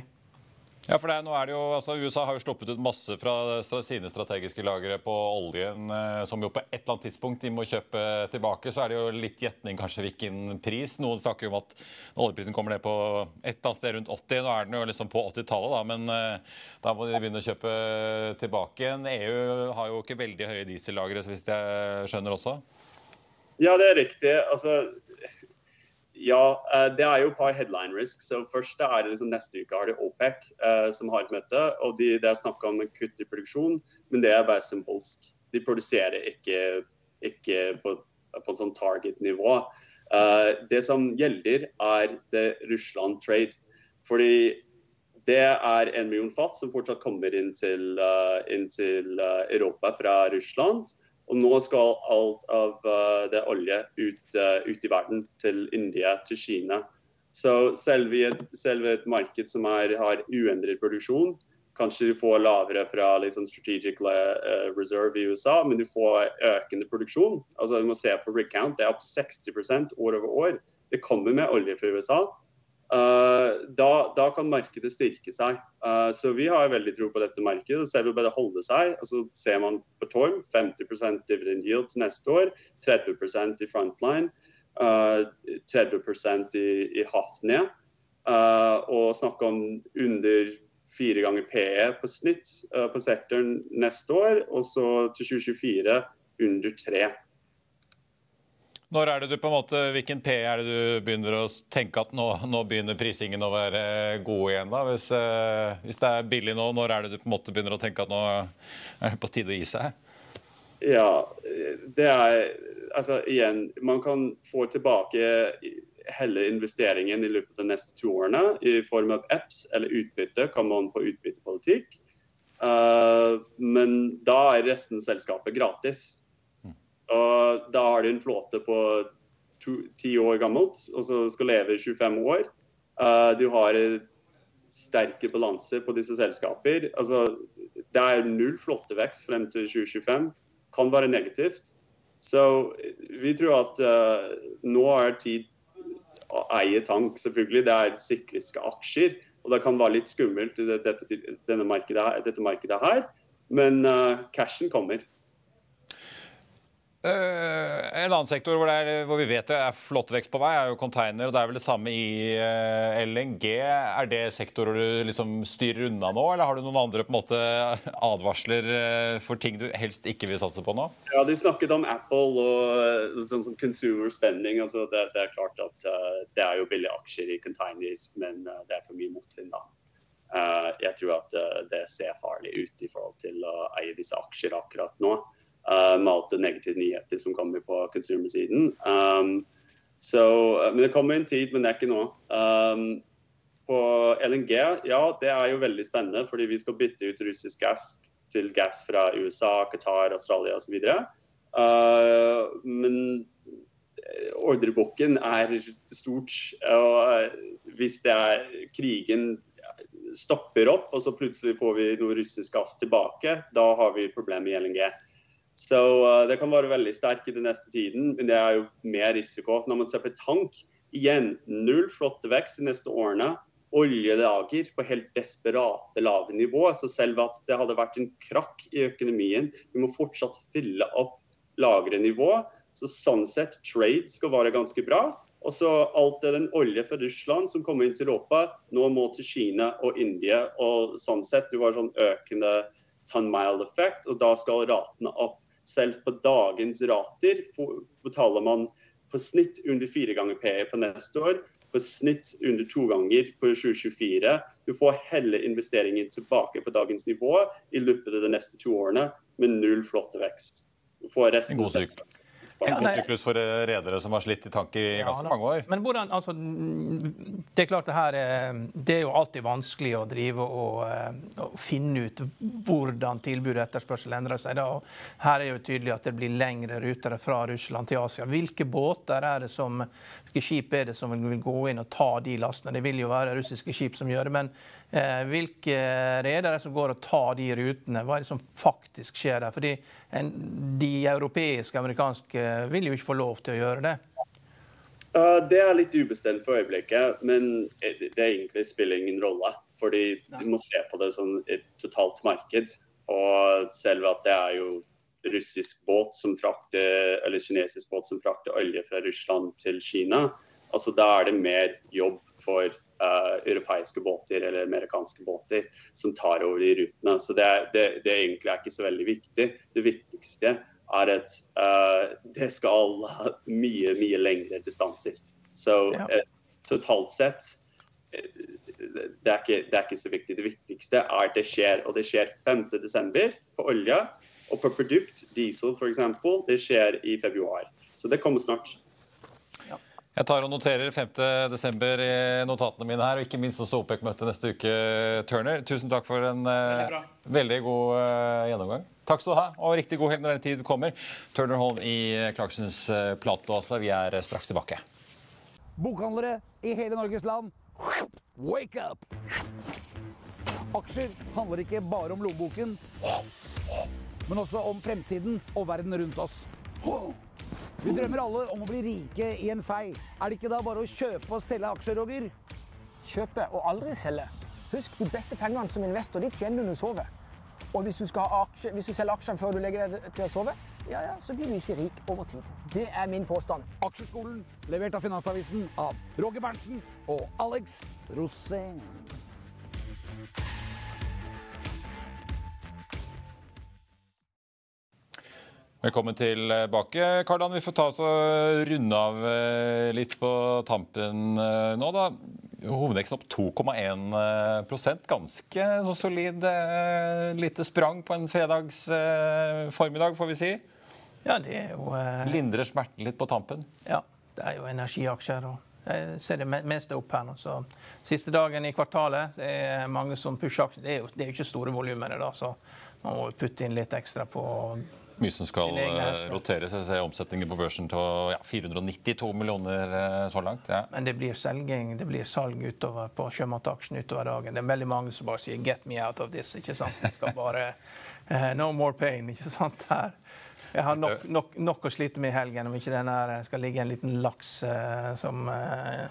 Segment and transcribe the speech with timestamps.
[0.87, 3.59] Ja, for er, nå er det jo, altså USA har jo sluppet ut masse fra
[3.85, 7.67] sine strategiske lagre på oljen, eh, som jo på et eller annet tidspunkt de må
[7.69, 8.01] kjøpe
[8.33, 8.73] tilbake.
[8.73, 10.97] Så er det jo litt gjetning kanskje hvilken pris.
[11.03, 11.75] Noen snakker jo om at
[12.25, 12.95] oljeprisen kommer ned på
[13.43, 14.41] et eller annet sted rundt 80.
[14.41, 17.45] Nå er den jo liksom på 80-tallet, da, men uh, da må de begynne å
[17.45, 17.75] kjøpe
[18.41, 19.05] tilbake igjen.
[19.11, 22.57] EU har jo ikke veldig høye diesellagre, hvis jeg skjønner også?
[23.61, 24.33] Ja, det er riktig.
[24.49, 24.81] Altså,
[26.21, 28.27] ja, eh, det er jo et par headline risks.
[28.29, 31.61] Så først er det liksom Neste uke har de OPEC eh, som har et møte.
[31.81, 33.81] og de, Det er snakk om kutt i produksjon,
[34.11, 35.31] men det er bare symbolsk.
[35.53, 36.83] De produserer ikke,
[37.25, 37.95] ikke på,
[38.37, 39.57] på et sånn target-nivå.
[40.13, 43.57] Eh, det som gjelder, er det Russland-trade.
[44.07, 44.61] Fordi
[45.29, 49.19] det er en million fat som fortsatt kommer inn til, uh, inn til
[49.53, 50.89] Europa fra Russland.
[51.29, 56.17] Og nå skal alt av uh, det olje ut, uh, ut, i verden, til India,
[56.27, 56.81] til Kina.
[57.31, 61.37] Så selv i et, selv et marked som er, har uendret produksjon,
[61.79, 66.89] kanskje du får lavere fra liksom, strategic uh, reserve i USA, men du får økende
[66.91, 67.39] produksjon.
[67.57, 70.59] Altså Du må se på rig count, det er opp 60% år over år.
[70.91, 72.25] Det kommer med olje fra USA.
[72.91, 75.59] Uh, da, da, kan markedet styrke seg.
[75.79, 77.87] Uh, så vi har veldig tro på dette markedet.
[77.87, 82.51] Selv om det holder seg, altså ser man på Torm 50% dividend yield neste år,
[82.83, 84.27] 30% i frontline,
[84.83, 85.23] uh,
[85.71, 86.67] 30 i,
[86.99, 87.69] i Hafnia.
[88.91, 89.63] Og snakke om
[89.97, 90.51] under
[90.93, 94.85] fire ganger PE på snitt på sektoren neste år, og så
[95.17, 95.95] til 2024
[96.45, 97.07] under tre.
[98.91, 102.01] Når er det du på en måte, Hvilken P er det du begynner å tenke
[102.03, 103.83] at nå, nå begynner prisingen å være
[104.27, 104.73] god igjen?
[104.73, 104.81] da?
[104.89, 107.77] Hvis, eh, hvis, det er billig nå, når er det du på en måte begynner
[107.77, 109.95] å tenke at nå er det på tide å gi seg?
[110.81, 111.07] Ja,
[111.95, 112.43] det er
[112.91, 115.53] Altså igjen, man kan få tilbake
[116.11, 120.49] hele investeringen i løpet av de neste to årene i form av apps eller utbytte.
[120.51, 121.95] Kan man få utbyttepolitikk?
[122.59, 126.03] Uh, men da er resten av selskapet gratis.
[127.11, 128.77] Og da har du en flåte på
[130.01, 132.47] ti år gammelt, og så skal leve i 25 år.
[133.01, 133.77] Uh, du har
[134.71, 136.89] sterke balanser på disse selskaper.
[136.97, 137.25] Altså,
[137.93, 140.31] det er null flåttevekst frem til 2025.
[140.75, 141.73] Kan være negativt.
[142.21, 142.71] Så
[143.21, 144.29] vi tror at uh,
[144.63, 145.49] nå er tid
[146.31, 147.65] å eie tank, selvfølgelig.
[147.67, 149.17] Det er sikriske aksjer.
[149.41, 153.03] Og det kan være litt skummelt i dette, markedet, dette markedet her.
[153.51, 155.01] Men uh, cashen kommer.
[157.01, 160.51] Uh, en annen sektor hvor, er, hvor, vi vet det er flott vekst på vei,
[160.53, 161.25] er jo container.
[161.25, 163.47] og Det er vel det samme i uh, eh, LNG.
[163.57, 167.39] Er det sektorer du liksom styrer unna nå, eller har du noen andre måte
[168.11, 170.91] advarsler uh, for ting du helst ikke vil satse på nå?
[171.15, 174.61] Ja, De snakket om Apple og sånn som consumer spending.
[174.61, 175.89] altså det, det, er klart at
[176.37, 179.49] det er jo billige aksjer i container, men det er for mye motvind.
[179.49, 179.65] da.
[180.85, 181.33] jeg tror at
[181.73, 185.17] det ser farlig ut i forhold til å eie disse aksjer akkurat nå
[185.69, 188.71] med alt det negative nyheter som kommer på consumer-siden.
[188.85, 189.45] Um,
[190.17, 192.03] uh, men Det kommer en tid, men det er ikke nå.
[192.33, 193.03] Um,
[193.69, 193.81] på
[194.25, 194.51] LNG,
[194.89, 197.99] ja, det er jo veldig spennende, fordi vi skal bytte ut russisk gass
[198.33, 200.81] til gass fra USA, Qatar, Australia osv.
[201.53, 203.27] Uh, men
[204.35, 205.53] ordreboken er
[205.85, 206.31] stort.
[206.71, 207.29] og
[207.77, 208.45] Hvis det er
[208.75, 209.37] krigen
[210.17, 214.51] stopper opp, og så plutselig får vi noe russisk gass tilbake, da har vi problemer
[214.51, 214.81] i LNG.
[215.61, 218.67] Så uh, det kan være veldig sterk i den neste tiden, men det er jo
[218.89, 219.59] mer risiko.
[219.69, 220.57] Når man ser på tank,
[220.95, 223.35] igjen null flotte vekst de neste årene.
[223.77, 226.65] Oljelager på helt desperate lave nivå.
[226.75, 231.19] Så selv at det hadde vært en krakk i økonomien, vi må fortsatt fylle opp
[231.61, 232.41] lagrenivå.
[232.73, 235.11] Så sånn sett, trade skal være ganske bra.
[235.41, 238.43] Og så alt det den olje fra Russland som kommer inn til Europa,
[238.73, 240.47] nå må til Kina og India.
[240.61, 242.51] Og sånn sett, du har sånn økende
[243.11, 245.40] ton mile effect, og da skal ratene opp.
[245.67, 247.43] Selv på dagens rater
[248.03, 248.67] betaler man
[249.11, 251.41] på snitt under fire ganger PE på neste år.
[251.71, 254.39] på snitt under to ganger på 2024.
[254.67, 259.05] Du får hele investeringen tilbake på dagens nivå i løpet av de neste to årene,
[259.39, 260.65] med null flotte vekst.
[260.99, 262.19] Du får resten en god syklus.
[262.61, 265.63] Ja, god syklus for redere som har slitt i tank i ganske mange år.
[265.71, 268.17] Men hvordan, altså, Det er klart det her
[268.73, 272.21] det er jo alltid vanskelig å drive og, og eh, finne ut
[272.67, 274.59] hvordan tilbud og etterspørsel endrer seg.
[274.59, 274.67] Da.
[275.25, 278.27] Her er jo tydelig at det blir lengre ruter fra Russland til Asia.
[278.29, 279.81] Hvilke båter er det som
[280.31, 282.71] hvilke skip er det som vil gå inn og ta de lastene?
[282.77, 284.31] Det vil jo være russiske skip som gjør det.
[284.31, 284.49] Men
[284.91, 285.75] eh, hvilke
[286.23, 288.03] redere som går og tar de rutene?
[288.07, 289.51] Hva er det som faktisk skjer der?
[289.51, 289.73] Fordi
[290.15, 290.31] en,
[290.79, 293.97] de europeiske og amerikanske vil jo ikke få lov til å gjøre det.
[295.11, 299.51] Uh, det er litt ubestemt for øyeblikket, men det egentlig spiller ingen rolle.
[299.81, 302.71] Fordi du må se på det som et totalt marked.
[303.11, 304.69] Og selv at det er jo
[305.29, 310.29] russisk båt som frakter, eller kinesisk båt som frakter olje fra Russland til Kina,
[310.73, 316.45] altså da er det mer jobb for uh, europeiske båter eller amerikanske båter som tar
[316.47, 317.17] over de rutene.
[317.19, 319.47] Så det, det, det egentlig er ikke så veldig viktig.
[319.75, 320.55] Det viktigste
[321.01, 325.19] er at uh, det skal ha mye, mye lengre distanser.
[325.53, 326.07] Så ja.
[326.07, 326.23] uh,
[326.69, 327.57] totalt sett
[328.11, 330.35] det er, ikke, det er, ikke, så viktig.
[330.35, 333.37] Det viktigste er at det skjer, og det skjer 5.12.
[333.55, 333.99] på olje.
[334.51, 336.01] Og for produkt, diesel f.eks.,
[336.47, 337.69] det skjer i februar.
[337.95, 338.75] Så det kommer snart.
[340.11, 342.01] Jeg tar og noterer 5.12.
[342.03, 344.73] i notatene mine her, og ikke minst også OPEC-møtet neste uke,
[345.29, 345.63] Turner.
[345.63, 346.99] Tusen takk for en veldig,
[347.31, 348.83] veldig god uh, gjennomgang.
[349.07, 350.91] Takk skal du ha, og riktig god helg når den tid kommer.
[351.37, 351.95] Turner Holm i
[352.35, 354.81] Clarksons uh, Plate Vi er straks tilbake.
[355.79, 357.55] Bokhandlere i hele Norges land,
[358.35, 359.07] wake up!
[360.75, 362.75] Aksjer handler ikke bare om lommeboken
[364.31, 366.45] men også om fremtiden og verden rundt oss.
[367.83, 369.89] Vi drømmer alle om å bli rike i en fei.
[369.91, 372.29] Er det ikke da bare å kjøpe og selge aksjer, Roger?
[373.11, 374.29] Kjøpe og aldri selge.
[374.71, 377.09] Husk, de beste pengene som investor de tjener du når du sover.
[377.73, 380.55] Og hvis du, aksje, hvis du selger aksjene før du legger deg til å sove,
[380.87, 382.47] ja, ja, så blir du ikke rik over tid.
[382.71, 383.67] Det er min påstand.
[383.83, 385.91] Aksjeskolen, levert av Finansavisen av
[386.23, 386.79] Roger Berntsen
[387.11, 387.81] og Alex
[388.15, 388.79] Rosén.
[395.81, 397.23] Velkommen tilbake.
[397.23, 400.29] Kardan, vi får ta oss og runde av eh, litt på
[400.67, 402.03] tampen eh, nå, da.
[402.69, 408.83] Hovedveksten opp 2,1 Ganske så solid eh, lite sprang på en fredags
[409.73, 410.51] formiddag, får vi si.
[411.25, 412.29] Ja, det er jo eh...
[412.29, 413.65] Lindrer smerten litt på tampen?
[413.89, 414.03] Ja,
[414.37, 415.49] det er jo energiaksjer.
[415.49, 417.39] og jeg ser det meste opp her nå.
[417.41, 417.57] Så
[418.05, 420.85] siste dagen i kvartalet det er mange som pusher aksjer.
[420.85, 422.53] Det er jo, det er jo ikke store volumer, da, så
[423.01, 424.45] man må putte inn litt ekstra på
[425.21, 426.73] mye som skal eh, roteres.
[426.73, 430.69] Jeg ser omsetningen på børsen til ja, 492 millioner eh, så langt.
[430.71, 430.83] Ja.
[430.91, 434.57] Men det blir selging, det blir salg utover på sjømataksjen utover dagen.
[434.57, 436.55] Det er veldig mange som bare sier 'get me out of this'.
[436.57, 436.97] ikke sant?
[437.01, 437.73] Det skal bare
[438.31, 439.29] uh, No more pain.
[439.29, 439.85] ikke sant?
[439.89, 440.11] Her.
[440.73, 443.59] Jeg har nok, nok, nok, å slite med i helgen om ikke den her skal
[443.59, 446.07] ligge en liten laks uh, som uh,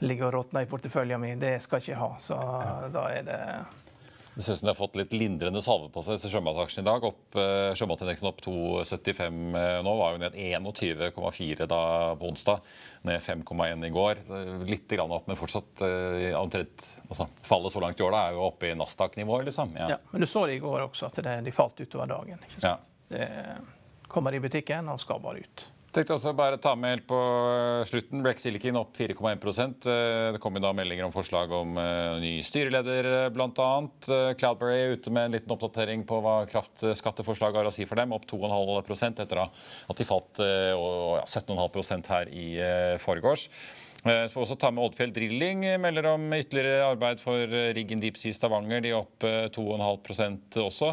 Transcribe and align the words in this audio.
ligger 0.00 0.28
og 0.28 0.34
råtner 0.34 0.62
i 0.62 0.70
porteføljen 0.70 1.20
min. 1.20 1.40
Det 1.40 1.58
skal 1.62 1.82
jeg 1.82 1.92
ikke 1.92 2.00
ha. 2.00 2.14
Så 2.22 2.38
da 2.94 3.08
er 3.10 3.26
det 3.26 3.40
det 4.38 4.44
ser 4.44 4.52
ut 4.52 4.58
som 4.58 4.66
de 4.66 4.70
har 4.70 4.78
fått 4.78 4.96
litt 4.96 5.14
lindrende 5.18 5.58
salve 5.58 5.88
på 5.90 6.02
seg 6.06 6.20
til 6.22 6.30
sjømataksjene 6.30 6.84
i 6.84 6.86
dag. 6.86 7.06
Opp, 7.08 7.24
uh, 7.34 7.72
sjømatindeksen 7.74 8.28
opp 8.28 8.38
2,75 8.44 9.40
uh, 9.50 9.62
nå. 9.82 9.94
Var 9.98 10.12
jo 10.14 10.20
ned 10.22 10.36
21,4 10.38 11.66
da 11.66 11.80
på 12.20 12.28
onsdag. 12.28 12.68
Ned 13.08 13.18
5,1 13.24 13.82
i 13.88 13.90
går. 13.96 14.20
Litt 14.68 14.94
grann 14.94 15.16
opp, 15.16 15.26
men 15.26 15.40
fortsatt 15.40 15.82
uh, 15.82 16.36
omtrent 16.38 16.86
altså, 17.08 17.26
Fallet 17.50 17.74
så 17.74 17.82
langt 17.82 17.98
i 17.98 18.06
år 18.06 18.14
da, 18.14 18.20
er 18.28 18.38
jo 18.38 18.44
oppe 18.46 18.70
i 18.70 18.76
Nasdaq-nivå, 18.78 19.40
liksom. 19.48 19.74
Ja. 19.74 19.90
ja. 19.96 19.98
Men 20.12 20.22
du 20.22 20.30
så 20.30 20.44
det 20.46 20.60
i 20.60 20.62
går 20.62 20.84
også, 20.84 21.10
at 21.10 21.18
det, 21.26 21.34
de 21.48 21.56
falt 21.58 21.82
utover 21.82 22.14
dagen. 22.14 22.46
Ikke 22.46 22.60
sant? 22.60 22.86
Ja. 23.10 23.18
Det 23.18 24.06
kommer 24.06 24.38
i 24.38 24.44
butikken 24.46 24.94
og 24.94 25.02
skal 25.02 25.18
bare 25.24 25.42
ut. 25.42 25.66
Tenkte 25.98 26.14
også 26.14 26.30
bare 26.38 26.60
ta 26.62 26.76
med 26.78 26.92
helt 26.92 27.06
på 27.10 27.18
eh, 27.18 27.80
slutten. 27.88 28.20
Rex 28.22 28.44
Silicon 28.44 28.76
opp 28.78 28.92
4,1 28.94 29.88
eh, 29.90 30.28
Det 30.36 30.38
kom 30.38 30.54
da 30.62 30.70
meldinger 30.76 31.08
om 31.08 31.14
forslag 31.14 31.50
om 31.50 31.72
uh, 31.74 32.20
ny 32.22 32.36
styreleder, 32.46 33.26
bl.a. 33.34 33.66
Cloudberry 34.38 34.76
er 34.76 34.94
ute 34.94 35.10
med 35.10 35.26
en 35.26 35.34
liten 35.34 35.54
oppdatering 35.56 36.04
på 36.06 36.20
hva 36.22 36.36
kraftskatteforslaget 36.52 37.58
har 37.58 37.70
å 37.72 37.74
si 37.74 37.88
for 37.88 37.98
dem. 37.98 38.14
Opp 38.14 38.28
2,5% 38.30 39.24
etter 39.24 39.42
at 39.42 39.98
de 39.98 40.06
falt 40.06 40.38
uh, 40.38 41.18
ja, 41.18 41.26
17,5 41.26 42.06
her 42.14 42.30
i 42.30 42.46
forgårs. 43.02 43.48
Eh, 44.04 44.28
så 44.28 44.32
får 44.32 44.44
også 44.44 44.56
ta 44.62 44.70
med 44.70 44.84
Oddfjell 44.84 45.12
Drilling 45.14 45.64
melder 45.82 46.06
om 46.12 46.28
ytterligere 46.36 46.86
arbeid 46.86 47.22
for 47.22 47.40
eh, 47.42 47.72
Riggen 47.74 48.02
Deep 48.02 48.18
Sea 48.20 48.36
Stavanger. 48.36 48.82
De 48.84 48.92
er 48.92 49.00
opp 49.00 49.26
2,5 49.26 50.62
også. 50.62 50.92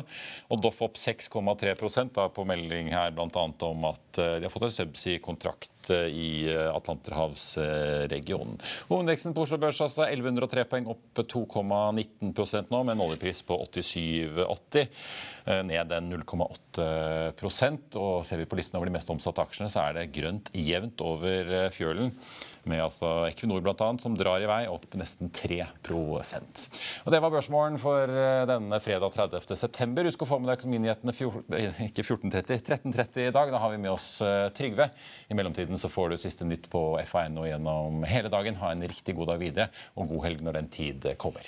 Og 0.49 0.63
Doff 0.63 0.81
opp 0.85 0.97
6,3% 0.97 2.19
på 2.33 2.47
melding 2.49 2.89
her 2.95 3.13
bl.a. 3.13 3.45
om 3.69 3.87
at 3.91 4.03
de 4.15 4.45
har 4.45 4.53
fått 4.53 4.69
en 4.69 4.73
subsea-kontrakt 4.73 5.71
i 5.91 6.49
Atlanterhavsregionen. 6.49 8.55
Hovedindeksen 8.89 9.35
på 9.37 9.43
Oslo 9.43 9.59
Børs 9.61 9.83
altså 9.85 10.07
1103 10.07 10.63
poeng, 10.71 10.87
opp 10.89 11.21
2,19% 11.21 12.73
nå, 12.73 12.79
med 12.87 12.95
en 12.95 13.03
oljepris 13.05 13.43
på 13.45 13.59
87,80. 13.67 14.89
Ned 15.69 15.93
en 15.93 16.07
0,8% 16.09 17.99
Og 18.01 18.25
ser 18.25 18.41
vi 18.41 18.47
på 18.49 18.57
listen 18.57 18.79
over 18.79 18.89
de 18.89 18.95
mest 18.95 19.11
omsatte 19.13 19.45
aksjene, 19.45 19.69
så 19.69 19.83
er 19.83 19.99
det 19.99 20.13
grønt 20.15 20.49
jevnt 20.57 21.05
over 21.05 21.69
fjølen 21.75 22.09
med 22.69 22.84
altså 22.84 23.10
Equinor 23.30 23.63
bl.a., 23.65 23.89
som 24.01 24.15
drar 24.17 24.43
i 24.43 24.49
vei 24.49 24.62
opp 24.71 24.88
nesten 24.97 25.32
3% 25.34 26.65
Og 27.06 27.13
Det 27.13 27.21
var 27.23 27.34
børsmålen 27.34 27.80
for 27.82 28.10
eh, 28.10 28.45
denne 28.49 28.80
fredag 28.84 29.15
30. 29.15 29.56
september. 29.60 30.08
Husk 30.10 30.25
å 30.25 30.30
få 30.30 30.39
med 30.41 30.51
deg 30.51 30.60
økonominyhetene 30.62 31.15
eh, 31.60 31.84
ikke 31.89 32.06
14.30, 32.06 32.63
13.30 32.63 33.30
i 33.30 33.36
dag. 33.36 33.54
Da 33.54 33.62
har 33.63 33.73
vi 33.73 33.82
med 33.82 33.93
oss 33.93 34.10
eh, 34.25 34.47
Trygve. 34.56 34.89
I 35.30 35.38
mellomtiden 35.38 35.80
så 35.82 35.91
får 35.91 36.13
du 36.13 36.19
siste 36.21 36.47
nytt 36.47 36.69
på 36.71 36.88
FA.no 37.10 37.47
gjennom 37.49 38.06
hele 38.10 38.32
dagen. 38.34 38.60
Ha 38.62 38.73
en 38.73 38.88
riktig 38.88 39.17
god 39.17 39.34
dag 39.34 39.41
videre, 39.41 39.69
og 39.95 40.12
god 40.13 40.28
helg 40.30 40.45
når 40.45 40.62
den 40.62 40.73
tid 40.73 41.13
kommer. 41.21 41.47